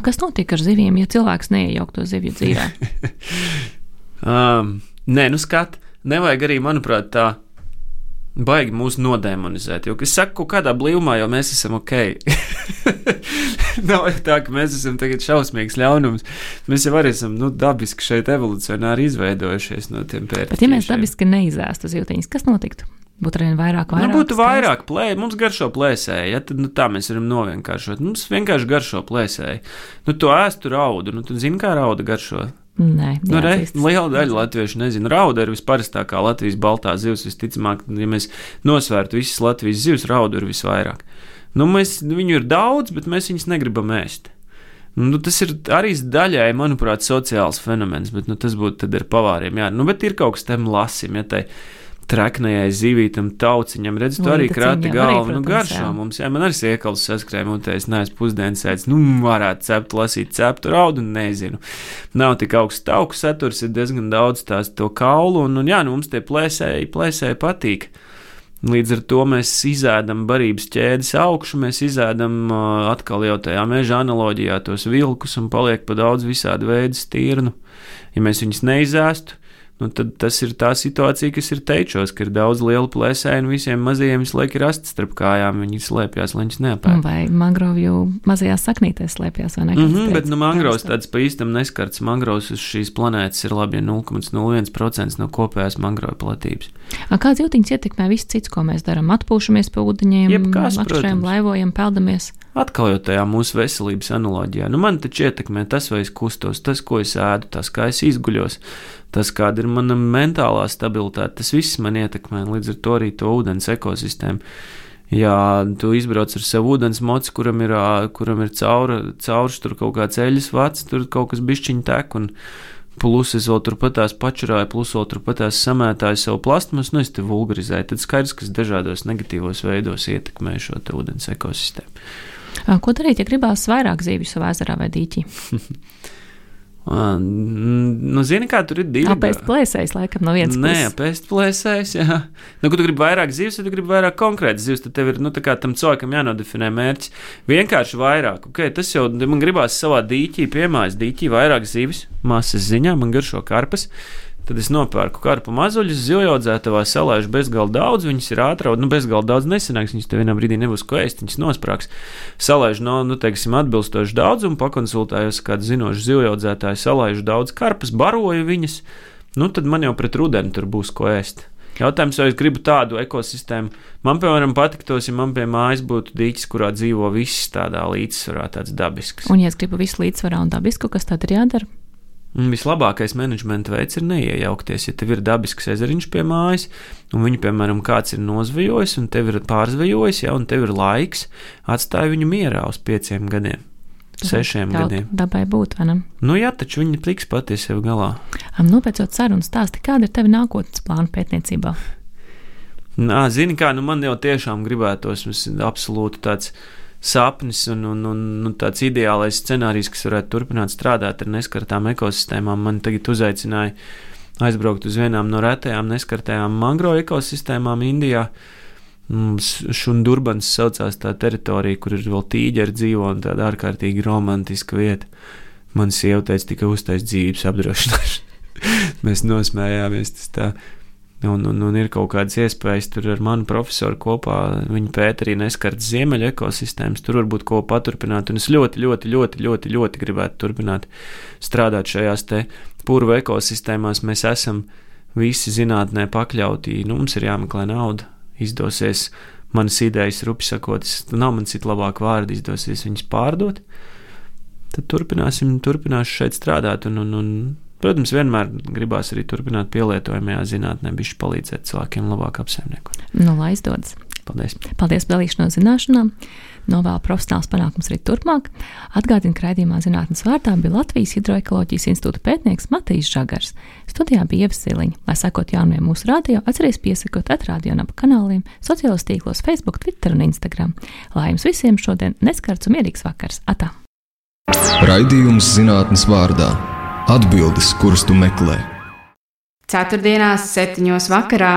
[0.05, 2.67] Kas notiek ar zivīm, ja cilvēks neiejauk to zivju dzīvē?
[4.33, 5.79] um, nē, nu skat,
[6.09, 7.27] nevajag arī, manuprāt, tā
[8.37, 9.89] baigi mūs nodemonizēt.
[9.89, 11.95] Jo, es saku, kādā blīvumā jau mēs esam ok.
[13.89, 16.25] Nav tā, ka mēs esam tagad šausmīgs ļaunums.
[16.71, 20.53] Mēs jau arī esam nu, dabiski šeit evolucionāri izveidojušies no tiem pērtiķiem.
[20.53, 22.89] Bet, ja mēs dabiski neizēstu zīltiņus, kas notiktu?
[23.17, 24.11] Būtu arī vairāk, vairāk.
[24.11, 26.35] Nu, būtu vairāk plēsoņu, mums garšo plēsēji.
[26.35, 28.03] Ja, tad, nu, tā mēs varam novienkāršot.
[28.05, 29.63] Mums vienkārši garšo plēsēji.
[30.05, 31.17] Nu, to ēstu raudu.
[31.17, 32.51] Nu, tu zini, kā rauda garšo.
[32.77, 35.09] Nē, nu, re, liela daļa latviešu nezina.
[35.09, 37.25] Rauda ir visparastākā Latvijas baltā zivs.
[37.25, 38.29] Visticamāk, ja mēs
[38.69, 41.01] nosvērtu visas Latvijas zivs, rauda ir visvairāk.
[41.57, 44.29] Nu, mēs, viņu ir daudz, bet mēs viņus negribam ēst.
[44.97, 49.61] Nu, tas ir arī daļai, manuprāt, sociāls fenomens, bet nu, tas būtu ar pavāriem.
[49.61, 51.17] Jā, nu, bet ir kaut kas tam lasim.
[51.17, 51.43] Ja tai,
[52.11, 55.91] treknējai zivītam, tauciņam, redz, tu arī krāti galvu, nu, garšo jā.
[55.95, 60.71] mums, jā, man arī siekals saskrēja mutē, es neesmu pusdienas nu, varētu cept, lasīt ceptu
[60.75, 61.59] raudu, nezinu.
[62.15, 65.97] Nav tik augsts tauku saturs, ir diezgan daudz tās to kaulu, un, un jā, nu,
[65.97, 67.89] mums tie plēsēji, plēsēji patīk.
[68.67, 74.01] Līdz ar to mēs izēdam barības ķēdes augšu, mēs izēdam uh, atkal jau tajā meža
[74.01, 77.53] analoģijā tos vilkus un paliek pa daudz visādi veidu stirnu.
[78.17, 79.37] Ja mēs viņus neizēstu,
[79.81, 83.51] nu, tad tas ir tā situācija, kas ir teičos, ka ir daudz lielu plēsēju un
[83.53, 85.61] visiem mazajiem visu laiku ir asti starp kājām.
[85.65, 87.03] Viņi slēpjas, lai viņas neapēd.
[87.05, 89.77] Vai mangrovju mazajās saknītēs slēpjas vai ne?
[89.77, 92.01] Mm -hmm, bet nu, mangrovs tāds pa īstam neskarts.
[92.01, 96.73] Mangrovs uz šīs planētas ir labi 0,01% no kopējās mangrovu platības.
[97.11, 99.11] Kāds jūtiņas ietekmē viss cits, ko mēs darām?
[99.13, 102.33] Atpūšamies pa ūdeņiem, atšķirām, laivojam, peldamies.
[102.57, 104.71] Atkal jau tajā mūsu veselības analoģijā.
[104.73, 108.01] Nu, man taču ietekmē tas, vai es kustos, tas, ko es ēdu, tas, kā es
[108.07, 108.61] izguļos
[109.17, 112.45] tas, kāda ir mana mentālā stabilitāte, tas viss man ietekmē.
[112.51, 114.45] Līdz ar to arī to ūdens ekosistēmu.
[115.15, 117.73] Ja tu izbrauc ar savu ūdens mocu, kuram ir,
[118.17, 122.33] kuram ir cauri, cauri tur kaut kāds eļļas vats, tur kaut kas bišķiņ tek, un
[122.99, 127.91] plus es vēl turpatās pačurāju, plus vēl turpatās samētāju savu plastmasu, nu es te vulgarizēju,
[127.93, 132.07] tad skaidrs, kas dažādos negatīvos veidos ietekmē šo ūdens ekosistēmu.
[132.83, 135.23] Ko darīt, ja gribās vairāk zīvju savā ezerā vai dīķī?
[136.87, 139.09] Nu, zini, kā tur ir divi.
[139.11, 140.67] Apēst plēsējs, laikam, no vienas puses.
[140.71, 142.19] Nē, apēst plēsējs, jā.
[142.61, 145.19] Nu, kad tu gribi vairāk zivs, tad tu gribi vairāk konkrētas zivs, tad tev ir,
[145.23, 147.11] nu, tā kā tam cilvēkam jānodefinē mērķis.
[147.51, 152.95] Vienkārši vairāk, ok, tas jau man gribās savā dīķī, piemājas dīķī vairāk zivs, masas ziņā,
[153.01, 153.89] man garšo karpas.
[154.47, 159.49] Tad es nopērku karpu mazuļus, zivjaudzētavā salaižu bezgalīgi daudz, viņas ir ātrāk, nu, bezgalīgi daudz
[159.51, 161.91] nesenāks, viņas tev vienā brīdī nebūs ko ēst, viņas nosprāgs.
[162.39, 168.77] Salaižu no, nu, teiksim, atbilstoši daudzumu, pakonsultējos kādu zinošu zivjaudzētāju, salaižu daudz karpas, baroju viņas,
[169.35, 171.49] nu, tad man jau pret rudeni tur būs ko ēst.
[171.77, 173.75] Jautājums, vai es gribu tādu ekosistēmu.
[174.07, 178.73] Man, piemēram, patiktos, ja man pie mājas būtu dīķis, kurā dzīvo viss tādā līdzsvarā, tāds
[178.79, 179.27] dabisks.
[179.29, 181.69] Un, ja es gribu visu līdzsvarā un dabisku, kas tad ir jādara?
[182.37, 184.89] Vislabākais menedžmenta veids ir neiejaukties.
[184.91, 186.67] Ja tev ir dabisks ezeriņš pie mājas,
[187.17, 191.31] un viņu, piemēram, kāds ir nozvejojis, un tev ir pārzvejojis, ja, un tev ir laiks,
[191.65, 193.65] atstāj viņu mierā uz pieciem gadiem.
[194.17, 195.09] Sešiem Kaut gadiem.
[195.13, 195.97] Dabai būt, vai ne?
[196.25, 198.15] Nu, jā, taču viņi tiks pati sev galā.
[198.65, 201.75] Nopēcot sarunu stāsti, kāda ir tava nākotnes plāna pētniecībā?
[202.97, 205.27] Nā, zini, kā, nu man jau tiešām gribētos,
[205.61, 206.55] absolūti tāds
[207.07, 212.67] sapnis un, un, un, un tāds ideālais scenārijs, kas varētu turpināt strādāt ar neskartām ekosistēmām.
[212.69, 213.75] Man tagad uzaicināja
[214.45, 218.27] aizbraukt uz vienām no retajām neskartajām mangrovu ekosistēmām Indijā.
[219.07, 225.07] Šundurbans saucās tā teritorija, kur ir vēl tīģeri dzīvo un tāda ārkārtīgi romantiska vieta.
[225.79, 228.25] Man sieva teica, tikai uztais dzīves apdrošināšana.
[229.07, 230.13] Mēs nosmējāmies.
[230.17, 230.49] Tas tā
[231.25, 234.37] Un, un, un ir kaut kādas iespējas tur ar manu profesoru kopā.
[234.69, 237.01] Viņa pēta arī neskartas ziemeļa ekosistēmas.
[237.05, 238.29] Tur varbūt ko paturpināt.
[238.31, 240.85] Un es ļoti, ļoti, ļoti, ļoti, ļoti gribētu turpināt
[241.41, 242.43] strādāt šajās te
[242.85, 244.05] purva ekosistēmās.
[244.05, 244.67] Mēs esam
[245.17, 246.83] visi zinātnē pakļauti.
[246.85, 248.11] Nu, mums ir jāmeklē nauda.
[248.37, 249.09] Izdosies
[249.57, 253.63] manas idejas, rupi sakot, nav man citu labāku vārdu izdosies viņas pārdot,
[254.75, 256.89] tad turpināsim, turpināšu šeit strādāt.
[256.91, 257.31] Un, un, un,
[257.83, 263.07] protams, vienmēr gribās arī turpināt pielietojamajā zinātnē, bišķi palīdzēt cilvēkiem labāk apsaimniekot.
[263.15, 263.97] Nu, lai izdodas!
[264.27, 264.57] Paldies!
[264.81, 266.11] Paldies par dalīšanos zināšanām!
[266.67, 268.49] Novēlu profesionāls panākums arī turpmāk.
[268.99, 273.53] Atgādinu, ka raidījumā zinātnes vārdā bija Latvijas Hidroekoloģijas institūta pētnieks Matīs Žagars.
[273.87, 274.99] Studijā bija Ievasiliņa.
[275.07, 280.17] Lai sekot jaunumiem mūsu radio, atcerieties piesakot atrādio un ap kanāliem, sociālos tīklos, Facebook, Twitter
[280.17, 280.75] un Instagram.
[281.15, 283.45] Lai jums visiem šodien neskarts un mierīgs vakars!
[283.47, 283.71] Atā!
[284.87, 286.51] Raidījums zinātnes vārdā-
[287.07, 288.59] atbildes, kuras tu meklē.
[289.71, 291.55] Ceturtdienās, septiņos vakarā